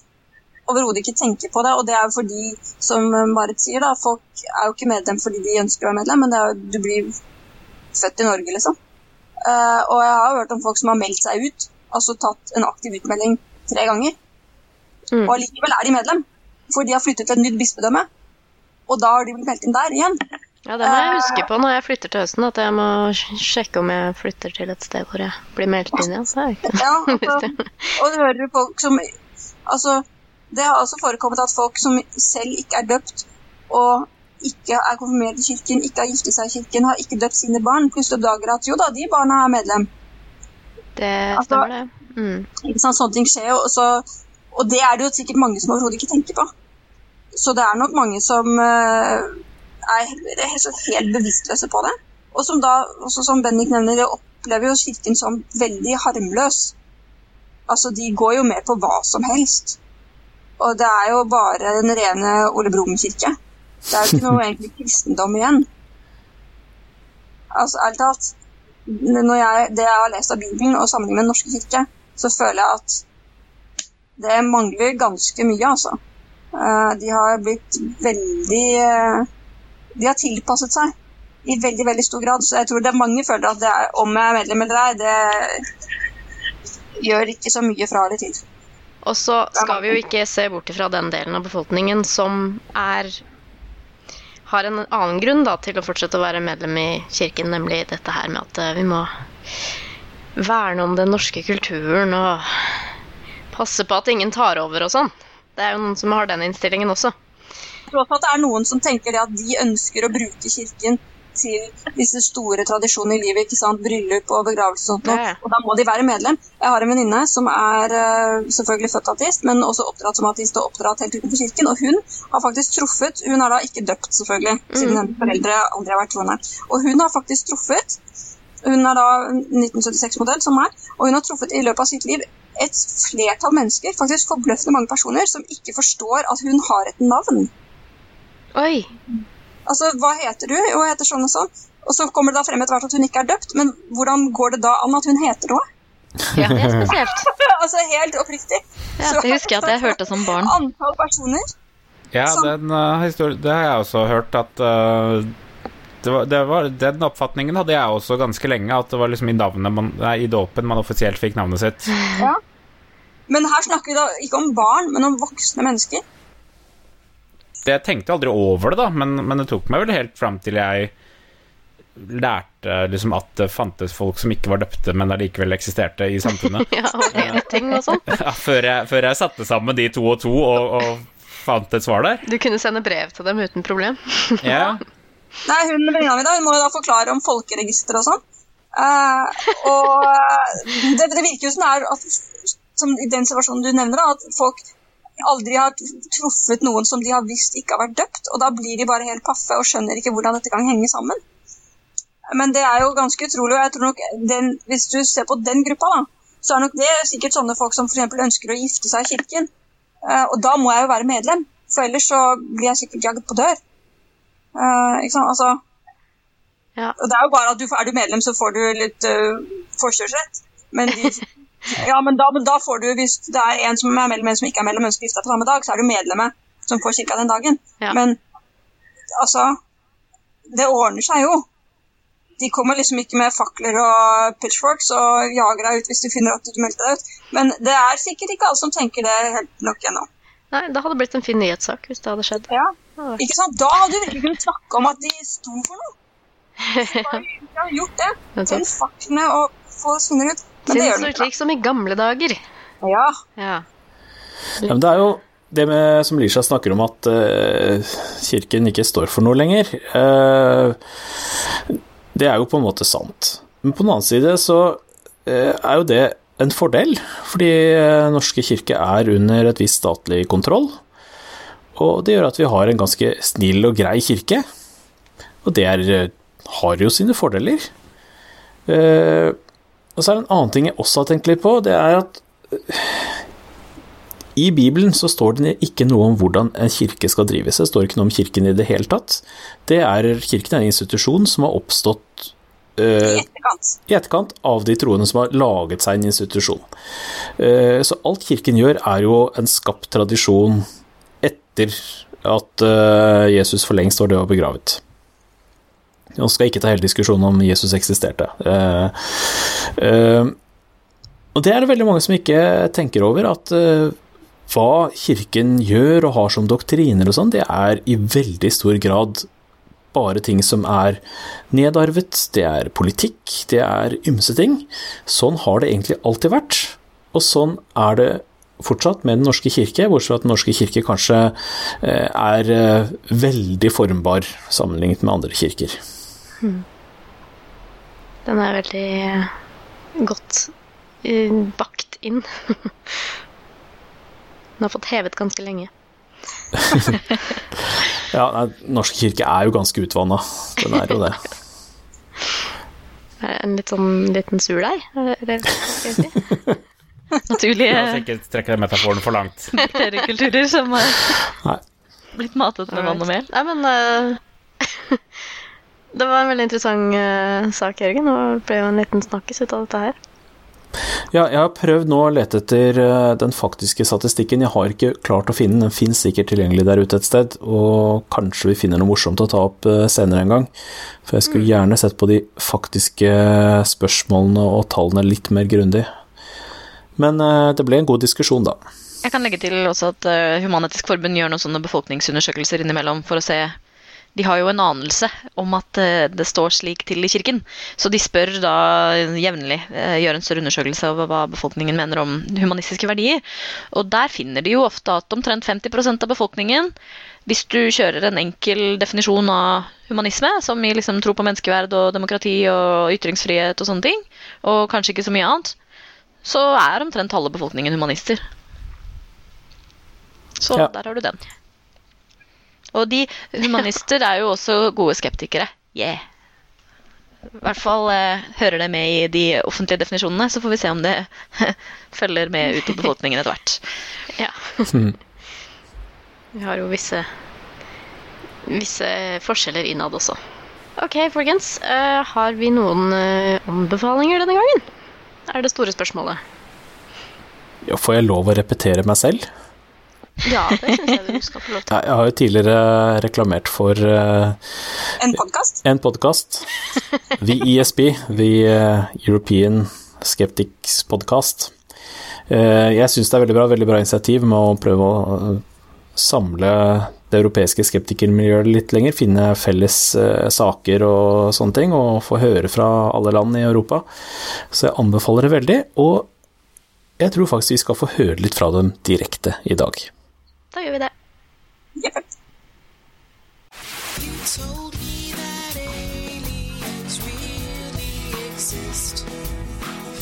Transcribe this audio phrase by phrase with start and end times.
[0.67, 1.73] overhodet ikke tenker på det.
[1.77, 2.43] Og det er jo fordi,
[2.89, 6.23] som Marit sier, da, folk er jo ikke medlem fordi de ønsker å være medlem,
[6.23, 7.09] men det er jo, du blir
[8.01, 8.77] født i Norge, liksom.
[9.37, 12.57] Uh, og jeg har jo hørt om folk som har meldt seg ut, altså tatt
[12.57, 13.37] en aktiv utmelding
[13.69, 14.17] tre ganger.
[15.11, 15.23] Mm.
[15.23, 16.23] Og allikevel er de medlem,
[16.73, 18.03] for de har flyttet til et nytt bispedømme.
[18.87, 20.17] Og da har de blitt meldt inn der igjen.
[20.67, 23.79] Ja, det må jeg huske på når jeg flytter til høsten, at jeg må sjekke
[23.79, 26.27] om jeg flytter til et sted hvor jeg blir meldt inn igjen.
[26.27, 27.51] Så er ikke ja, altså,
[28.03, 28.99] og du hører folk som
[29.67, 30.01] Altså,
[30.55, 33.25] det har også forekommet at folk som selv ikke er døpt
[33.75, 34.07] og
[34.47, 37.59] ikke er konfirmert i kirken, ikke har giftet seg i kirken, har ikke døpt sine
[37.63, 39.87] barn, plutselig oppdager at jo da, de barna er medlem.
[40.99, 42.13] Det altså, stemmer, det.
[42.15, 42.45] Mm.
[42.69, 43.57] Ikke sant, Sånne ting skjer jo.
[43.71, 43.87] Så,
[44.55, 46.47] og det er det jo sikkert mange som overhodet ikke tenker på.
[47.35, 49.27] Så det er nok mange som uh,
[49.93, 51.93] er helt, helt bevisstløse på det.
[52.37, 52.73] Og som da,
[53.07, 56.59] også som Bendik nevner, opplever jo kirken som veldig harmløs.
[57.69, 59.79] Altså, de går jo med på hva som helst.
[60.59, 63.33] Og det er jo bare den rene Ole Brumm-kirke.
[63.87, 65.61] Det er jo ikke noe egentlig kristendom igjen.
[67.49, 68.33] Altså, ærlig talt.
[68.87, 71.85] Når jeg, det jeg har lest av Bibelen og sammenlignet med Den norske kirke,
[72.15, 72.99] så føler jeg at
[74.17, 75.97] det mangler ganske mye, altså.
[76.53, 79.25] Eh, de har blitt veldig eh,
[79.97, 80.87] De har tilpasset seg
[81.47, 82.43] i veldig veldig stor grad.
[82.45, 84.77] Så jeg tror det er mange føler at det er, om jeg er medlem eller
[84.83, 85.17] ei, det
[87.07, 88.35] gjør ikke så mye fra eller til.
[89.07, 93.11] Og så skal vi jo ikke se bort fra den delen av befolkningen som er
[94.47, 98.13] har en annen grunn da, til å fortsette å være medlem i kirken, nemlig dette
[98.15, 99.01] her med at eh, vi må
[100.37, 102.45] verne om den norske kulturen og
[103.51, 105.11] passe på at ingen tar over og sånn.
[105.57, 107.11] Det er jo noen som har den innstillingen også.
[107.89, 110.99] Tror også at det er noen som tenker det at de ønsker å bruke kirken
[111.37, 113.45] til disse store tradisjonene i livet.
[113.45, 113.81] ikke sant?
[113.83, 115.09] Bryllup og begravelse og sånt.
[115.11, 115.33] Ja, ja.
[115.43, 116.39] Og da må de være medlem.
[116.61, 120.57] Jeg har en venninne som er uh, selvfølgelig født ateist, men også oppdratt som ateist
[120.59, 121.69] og oppdratt helt utenfor kirken.
[121.71, 121.99] Og hun
[122.33, 124.97] har faktisk truffet Hun er da ikke døpt, selvfølgelig, siden mm.
[125.01, 126.39] hennes foreldre aldri har vært troende.
[126.71, 127.99] Og hun har faktisk truffet
[128.65, 132.25] Hun er da 1976-modell, som meg, og hun har truffet i løpet av sitt liv
[132.57, 132.79] et
[133.11, 137.45] flertall mennesker, faktisk forbløffende mange personer, som ikke forstår at hun har et navn.
[138.57, 138.81] Oi.
[139.67, 140.55] Altså, hva heter du?
[140.57, 141.49] Jo, jeg heter sånn og sånn.
[141.87, 144.29] Og så kommer det da frem etter hvert at hun ikke er døpt, men hvordan
[144.35, 145.63] går det da an at hun heter noe?
[146.39, 147.23] Ja, det er spesielt.
[147.63, 148.59] altså helt oppriktig.
[148.97, 150.47] Ja, det husker jeg at jeg hørte som barn.
[150.57, 151.53] Antall personer.
[152.15, 153.03] Ja, den, uh,
[153.43, 155.19] det har jeg også hørt at uh,
[156.03, 159.31] det var, det var, Den oppfatningen hadde jeg også ganske lenge, at det var liksom
[159.31, 161.89] i, man, nei, i dåpen man offisielt fikk navnet sitt.
[162.21, 162.37] Ja.
[163.27, 166.05] Men her snakker vi da ikke om barn, men om voksne mennesker
[167.73, 170.59] jeg tenkte aldri over det, da, men, men, det tok meg vel helt fram til
[170.59, 170.89] jeg
[171.97, 176.69] lærte liksom at det fantes folk som ikke var døpte, men allikevel eksisterte i samfunnet.
[176.77, 178.01] ja, og ting og sånn.
[178.11, 181.85] ja, før, jeg, før, jeg, satte sammen de to og to og, og fant et
[181.85, 182.21] svar der.
[182.29, 183.97] Du kunne sende brev til dem uten problem.
[184.45, 184.77] ja.
[185.47, 188.25] Nei, hun venninna mi da, hun må jo da forklare om folkeregister og sånn.
[188.77, 189.25] Uh,
[189.65, 190.03] og
[190.99, 192.03] det, det, virker jo som det er at,
[192.77, 194.59] som i den situasjonen du nevner, da, at folk
[195.25, 198.29] aldri har truffet noen som de har visst ikke har vært døpt.
[198.33, 201.17] Og da blir de bare helt paffe og skjønner ikke hvordan dette kan henge sammen.
[202.35, 203.55] Men det er jo ganske utrolig.
[203.55, 203.99] og jeg tror nok
[204.29, 206.01] den, Hvis du ser på den gruppa, da,
[206.41, 208.19] så er nok det sikkert sånne folk som f.eks.
[208.27, 209.47] ønsker å gifte seg i kirken.
[210.03, 213.23] Uh, og da må jeg jo være medlem, for ellers så blir jeg sikkert jagd
[213.27, 213.55] på dør.
[214.57, 215.31] Uh, ikke sant?
[215.31, 215.49] Altså,
[216.77, 216.91] ja.
[216.93, 219.41] Og det er jo bare at du, Er du medlem, så får du litt uh,
[219.81, 220.43] forkjørsrett.
[220.71, 221.11] Men de
[221.87, 224.39] Ja, men da, men da, får du, hvis det er en som er mellom en
[224.39, 226.35] som ikke er mellom, en som gifte på samme dag, så er du medlemmet
[226.69, 227.59] som får kirka den dagen.
[227.83, 227.93] Ja.
[227.97, 228.17] Men
[229.21, 229.43] altså
[230.57, 231.33] Det ordner seg jo.
[232.39, 236.37] De kommer liksom ikke med fakler og pitchforks og jager deg ut hvis de finner
[236.37, 237.09] at du meldte deg ut.
[237.35, 240.05] Men det er sikkert ikke alle som tenker det helt nok ennå.
[240.55, 242.47] Nei, det hadde blitt en fin nyhetssak hvis det hadde skjedd.
[242.53, 242.67] Ja.
[243.19, 243.57] Ikke sant?
[243.59, 245.95] Da hadde du virkelig kunnet snakke om at de sto for noe.
[247.17, 248.11] De har gjort det.
[248.49, 250.46] Finn faklene og få svinner ut.
[250.67, 251.13] Ikke.
[251.21, 252.35] slik som i gamle dager.
[252.83, 253.07] Ja.
[253.39, 253.55] Ja.
[254.61, 255.09] Ja, men det er jo
[255.57, 259.69] det med, som Lisha snakker om, at uh, kirken ikke står for noe lenger.
[259.95, 260.75] uh,
[262.17, 263.37] det er jo på en måte sant.
[263.63, 266.03] Men på den annen side så uh, er jo det
[266.37, 266.91] en fordel,
[267.25, 267.49] fordi
[268.13, 270.67] Norske kirke er under et visst statlig kontroll.
[271.81, 274.43] Og det gjør at vi har en ganske snill og grei kirke.
[275.47, 276.11] Og det er,
[276.59, 277.61] har jo sine fordeler.
[278.67, 279.29] Eh,
[279.97, 281.99] og så er det en annen ting jeg også har tenkt litt på, det er
[282.03, 282.21] at
[284.37, 287.57] i Bibelen så står det ikke noe om hvordan en kirke skal drives.
[287.57, 289.21] Det står ikke noe om kirken i det hele tatt.
[289.69, 292.27] Det er, kirken er en institusjon som har oppstått
[292.77, 292.85] I
[293.17, 293.71] etterkant.
[293.89, 296.61] i etterkant av de troende som har laget seg en institusjon.
[297.41, 300.61] Uh, Så alt kirken gjør, er jo en skapt tradisjon
[301.25, 301.73] etter
[302.27, 304.77] at uh, Jesus for lengst var død og begravet.
[306.17, 308.29] Nå skal ikke ta hele diskusjonen om Jesus eksisterte.
[308.45, 309.07] Eh,
[309.85, 310.33] eh,
[311.37, 312.41] Og det er det veldig mange som ikke
[312.73, 313.91] tenker over, at eh,
[314.53, 319.27] hva kirken gjør og har som doktriner og sånn, det er i veldig stor grad
[319.97, 320.99] bare ting som er
[321.55, 323.19] nedarvet, det er politikk,
[323.51, 324.63] det er ymse ting.
[325.09, 326.59] Sånn har det egentlig alltid vært,
[327.17, 328.09] og sånn er det
[328.65, 331.19] fortsatt med Den norske kirke, bortsett fra at Den norske kirke kanskje
[331.81, 335.77] eh, er eh, veldig formbar sammenlignet med andre kirker.
[336.41, 339.25] Den er veldig eh,
[340.07, 340.49] godt
[341.07, 342.21] eh, bakt inn.
[344.57, 345.67] Den har fått hevet ganske lenge.
[348.07, 350.15] Ja, nei, Den norske kirke er jo ganske utvanna,
[350.61, 351.09] den er jo det.
[353.43, 354.79] En litt sånn liten surdeig?
[354.95, 356.07] er det- er det hva skal jeg si?
[357.33, 359.49] Naturlige La oss ikke trekke den metaforen for langt.
[359.59, 361.59] bakteriekulturer som har
[362.17, 363.27] blitt matet med vann og mel.
[363.35, 364.97] Nei, men eh,
[365.93, 369.53] Det var en veldig interessant uh, sak, Jørgen, og ble jo en liten snakkis ut
[369.55, 370.03] av dette her.
[371.15, 374.43] Ja, jeg har prøvd nå å lete etter eh, den faktiske statistikken.
[374.43, 375.67] Jeg har ikke klart å finne den.
[375.69, 379.29] Den finnes sikkert tilgjengelig der ute et sted, og kanskje vi finner noe morsomt å
[379.31, 380.47] ta opp eh, senere en gang.
[381.07, 383.13] For jeg skulle gjerne sett på de faktiske
[383.71, 385.85] spørsmålene og tallene litt mer grundig.
[386.99, 387.21] Men
[387.53, 388.55] det ble en god diskusjon, da.
[389.03, 390.07] Jeg kan legge til også at
[390.41, 393.37] Human-Etisk Forbund gjør noen sånne befolkningsundersøkelser innimellom for å se
[394.17, 397.43] De har jo en anelse om at eh, det står slik til i kirken,
[397.77, 398.53] så de spør da
[399.19, 403.21] jevnlig, eh, gjør en større undersøkelse av hva befolkningen mener om humanistiske verdier.
[403.77, 406.73] Og der finner de jo ofte at omtrent 50% av befolkningen
[407.27, 411.93] hvis du kjører en enkel definisjon av humanisme, som i liksom tro på menneskeverd og
[411.95, 414.03] demokrati og ytringsfrihet og sånne ting,
[414.47, 415.53] og kanskje ikke så mye annet,
[416.27, 418.23] så er omtrent halve befolkningen humanister.
[420.39, 420.67] Så Ja.
[420.67, 421.19] der har du den.
[422.75, 425.47] Og de humanister er jo også gode skeptikere.
[425.77, 426.01] Yeah.
[427.27, 430.71] I hvert fall eh, hører det med i de offentlige definisjonene, så får vi se
[430.71, 430.95] om det
[431.99, 433.57] følger med ut på befolkningen etter hvert.
[434.17, 434.31] Ja.
[436.33, 437.03] Vi har jo visse
[438.47, 438.87] visse
[439.23, 440.15] forskjeller innad også.
[440.83, 441.57] Ok, folkens.
[441.63, 444.63] Uh, har vi noen uh, anbefalinger denne gangen?
[445.33, 446.21] Er det store spørsmålet.
[447.67, 449.25] Ja, får jeg lov å repetere meg selv?
[450.25, 451.73] Ja, det syns jeg du skal få lov til.
[451.75, 452.61] Ja, Jeg har jo tidligere
[453.05, 454.33] reklamert for uh,
[455.05, 455.61] En podkast?
[455.69, 456.39] en podkast.
[457.21, 459.67] The ESP, The eh, European
[460.01, 461.51] Skeptics Podcast.
[462.31, 465.31] Uh, Jeg syns det er veldig bra, veldig bra initiativ med å prøve å
[465.97, 466.51] samle
[467.07, 472.51] det europeiske skeptikermiljøet litt lenger, finne felles uh, saker og sånne ting, og få høre
[472.51, 473.83] fra alle land i Europa.
[474.51, 476.07] Så jeg anbefaler det veldig, og
[476.99, 479.77] jeg tror faktisk vi skal få høre litt fra dem direkte i dag.
[480.54, 480.90] Da gjør vi det.
[481.84, 481.96] Jepp.
[484.02, 489.04] You told me that aliens really exist.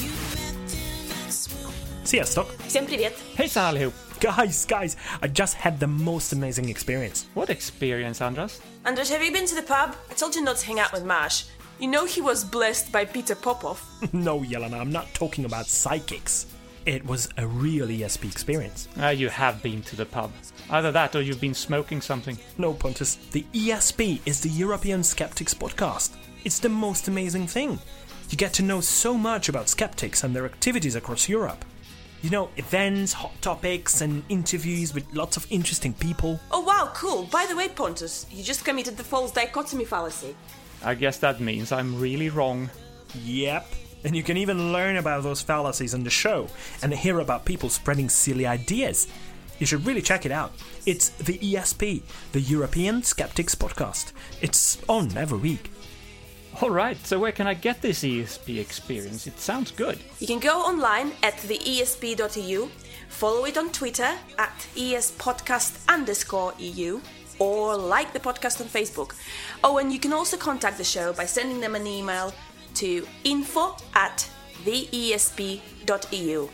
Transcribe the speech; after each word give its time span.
You 0.03 0.11
met 0.35 0.57
them 0.71 1.11
and 1.25 1.33
swooned. 1.33 1.75
Sziasztok! 2.05 2.47
Всем 2.69 2.87
привет! 2.87 3.13
Hejsan 3.37 3.65
allihop! 3.71 3.93
Guys, 4.21 4.67
guys, 4.67 4.97
I 5.23 5.29
just 5.29 5.55
had 5.55 5.79
the 5.81 5.87
most 5.87 6.33
amazing 6.33 6.69
experience. 6.69 7.25
What 7.35 7.49
experience, 7.49 8.21
Andras? 8.21 8.61
Andres, 8.85 9.09
have 9.11 9.23
you 9.25 9.33
been 9.33 9.47
to 9.47 9.55
the 9.55 9.63
pub? 9.63 9.97
I 10.11 10.15
told 10.15 10.35
you 10.35 10.43
not 10.45 10.57
to 10.59 10.67
hang 10.67 10.79
out 10.79 10.93
with 10.93 11.05
Marsh. 11.05 11.45
You 11.79 11.89
know 11.89 12.05
he 12.05 12.21
was 12.21 12.45
blessed 12.45 12.93
by 12.93 13.07
Peter 13.07 13.35
Popov. 13.35 13.81
no, 14.13 14.41
Yelena, 14.41 14.79
I'm 14.79 14.91
not 14.93 15.07
talking 15.15 15.47
about 15.47 15.67
psychics. 15.67 16.45
It 16.86 17.04
was 17.04 17.30
a 17.38 17.48
real 17.48 17.88
ESP 17.88 18.32
experience. 18.32 18.88
Uh, 19.02 19.08
you 19.08 19.28
have 19.30 19.64
been 19.64 19.82
to 19.84 19.96
the 19.96 20.06
pub. 20.06 20.32
Either 20.70 20.92
that 20.92 21.16
or 21.16 21.22
you've 21.22 21.42
been 21.42 21.56
smoking 21.56 22.00
something. 22.00 22.38
No, 22.60 22.74
Pontus, 22.74 23.16
the 23.32 23.44
ESP 23.54 24.22
is 24.28 24.40
the 24.42 24.50
European 24.50 25.04
Skeptics 25.04 25.56
podcast. 25.56 26.16
It's 26.44 26.60
the 26.60 26.70
most 26.70 27.08
amazing 27.08 27.48
thing. 27.48 27.80
You 28.30 28.38
get 28.38 28.54
to 28.54 28.64
know 28.64 28.82
so 28.82 29.16
much 29.16 29.50
about 29.50 29.68
skeptics 29.68 30.24
and 30.24 30.36
their 30.36 30.46
activities 30.46 30.96
across 30.96 31.28
Europe. 31.28 31.66
You 32.22 32.30
know, 32.30 32.50
events, 32.58 33.14
hot 33.14 33.34
topics, 33.42 34.02
and 34.02 34.24
interviews 34.30 34.94
with 34.94 35.12
lots 35.12 35.38
of 35.38 35.48
interesting 35.50 35.94
people. 35.94 36.40
Oh 36.52 36.62
wow, 36.62 36.92
cool. 36.94 37.24
By 37.24 37.48
the 37.48 37.56
way, 37.56 37.68
Pontus, 37.68 38.28
you 38.30 38.44
just 38.44 38.64
committed 38.64 38.96
the 38.96 39.04
false 39.04 39.32
dichotomy 39.32 39.86
fallacy. 39.86 40.36
I 40.84 40.94
guess 40.94 41.18
that 41.18 41.40
means 41.40 41.72
I'm 41.72 42.00
really 42.00 42.30
wrong. 42.30 42.70
Yep. 43.24 43.66
And 44.06 44.16
you 44.16 44.22
can 44.22 44.38
even 44.38 44.72
learn 44.72 44.98
about 44.98 45.24
those 45.24 45.42
fallacies 45.42 45.96
in 45.96 46.04
the 46.04 46.12
show 46.12 46.48
and 46.84 46.94
hear 46.94 47.20
about 47.20 47.44
people 47.44 47.70
spreading 47.70 48.08
silly 48.08 48.46
ideas. 48.46 49.08
You 49.58 49.66
should 49.66 49.84
really 49.84 50.04
check 50.04 50.28
it 50.28 50.32
out. 50.32 50.54
It's 50.86 51.10
the 51.10 51.40
ESP, 51.40 52.04
the 52.32 52.40
European 52.40 53.02
Skeptics 53.02 53.56
Podcast. 53.56 54.12
It's 54.42 54.78
on 54.88 55.18
every 55.18 55.40
week. 55.40 55.72
Alright, 56.62 57.04
so 57.06 57.18
where 57.18 57.32
can 57.32 57.48
I 57.48 57.56
get 57.56 57.82
this 57.82 58.04
ESP 58.04 58.60
experience? 58.60 59.26
It 59.26 59.40
sounds 59.40 59.72
good. 59.72 59.98
You 60.20 60.28
can 60.28 60.40
go 60.40 60.60
online 60.62 61.12
at 61.24 61.38
theesp.eu, 61.38 62.70
follow 63.10 63.46
it 63.46 63.58
on 63.58 63.72
Twitter 63.72 64.12
at 64.38 64.68
espodcast 64.76 65.84
underscore 65.90 66.54
EU, 66.60 67.02
or 67.40 67.76
like 67.76 68.14
the 68.14 68.20
podcast 68.20 68.62
on 68.62 68.68
Facebook. 68.68 69.16
Oh, 69.64 69.80
and 69.80 69.92
you 69.92 70.00
can 70.00 70.14
also 70.14 70.38
contact 70.38 70.78
the 70.78 70.84
show 70.84 71.12
by 71.12 71.26
sending 71.26 71.60
them 71.60 71.76
an 71.76 71.88
email 71.88 72.34
to 72.76 73.08
info 73.24 73.76
at 73.94 74.30
theesp.eu. 74.64 76.50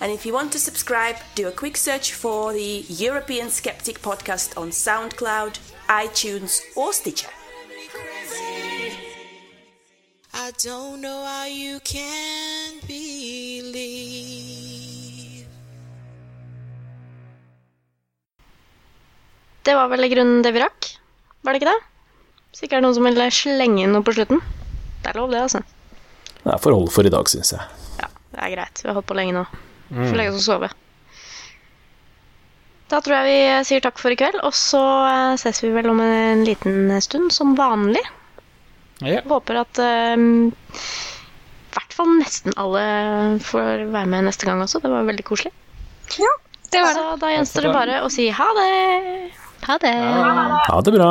And 0.00 0.12
if 0.12 0.26
you 0.26 0.32
want 0.32 0.52
to 0.52 0.58
subscribe, 0.58 1.16
do 1.34 1.48
a 1.48 1.52
quick 1.52 1.76
search 1.76 2.12
for 2.12 2.52
the 2.52 2.84
European 2.88 3.48
Skeptic 3.48 4.02
podcast 4.02 4.56
on 4.58 4.70
SoundCloud, 4.70 5.58
iTunes, 5.88 6.60
or 6.76 6.92
Stitcher. 6.92 7.30
I 10.34 10.50
don't 10.58 11.00
know 11.00 11.24
how 11.24 11.46
you 11.46 11.78
can 11.80 12.80
believe. 12.86 14.44
Det 19.62 19.74
var 19.74 19.88
vel 19.88 20.04
i 20.04 20.08
grunnen 20.12 20.42
det 20.42 20.52
vi 20.52 20.60
rakk? 20.60 20.90
Var 21.40 21.52
det 21.54 21.62
ikke 21.62 21.70
det? 21.70 21.80
Hvis 22.50 22.66
ikke 22.66 22.76
er 22.76 22.82
det 22.82 22.88
noen 22.88 22.98
som 22.98 23.06
vil 23.08 23.22
slenge 23.32 23.86
inn 23.86 23.94
noe 23.96 24.04
på 24.04 24.12
slutten. 24.12 24.42
Det 25.04 25.12
er 25.12 25.18
lov, 25.20 25.28
det, 25.34 25.42
altså. 25.44 25.60
Det 26.40 26.52
er 26.54 26.60
forhold 26.64 26.88
for 26.92 27.04
i 27.04 27.12
dag, 27.12 27.28
syns 27.28 27.52
jeg. 27.52 27.66
Ja, 28.00 28.08
det 28.32 28.40
er 28.46 28.54
greit. 28.56 28.80
Vi 28.80 28.88
har 28.88 28.96
holdt 28.96 29.08
på 29.10 29.16
lenge 29.18 29.36
nå. 29.36 29.44
Får 29.92 30.16
legge 30.16 30.32
oss 30.32 30.40
og 30.42 30.46
sove. 30.48 30.70
Da 32.92 33.00
tror 33.04 33.16
jeg 33.16 33.28
vi 33.28 33.64
sier 33.68 33.82
takk 33.84 34.00
for 34.00 34.12
i 34.12 34.18
kveld, 34.18 34.36
og 34.44 34.52
så 34.56 34.80
eh, 35.08 35.34
ses 35.40 35.62
vi 35.64 35.72
vel 35.74 35.88
om 35.92 36.00
en 36.04 36.44
liten 36.46 36.92
stund, 37.04 37.32
som 37.32 37.54
vanlig. 37.58 38.02
Ja. 39.04 39.20
Håper 39.28 39.60
at 39.64 39.80
eh, 39.82 40.14
i 40.14 41.74
hvert 41.74 41.96
fall 41.96 42.12
nesten 42.20 42.54
alle 42.60 42.84
får 43.44 43.86
være 43.92 44.08
med 44.12 44.28
neste 44.28 44.48
gang 44.48 44.62
også. 44.64 44.80
Det 44.84 44.92
var 44.92 45.08
veldig 45.08 45.26
koselig. 45.26 45.52
Ja, 46.20 46.32
det 46.70 46.82
var 46.84 46.92
det. 46.92 47.00
Så 47.00 47.16
da 47.22 47.32
gjenstår 47.32 47.68
det 47.68 47.74
bare 47.76 48.00
å 48.04 48.10
si 48.12 48.28
ha 48.32 48.48
det. 48.60 48.70
Ha 49.64 49.78
det. 49.80 49.94
Ha 50.68 50.80
det 50.84 50.94
bra. 50.94 51.10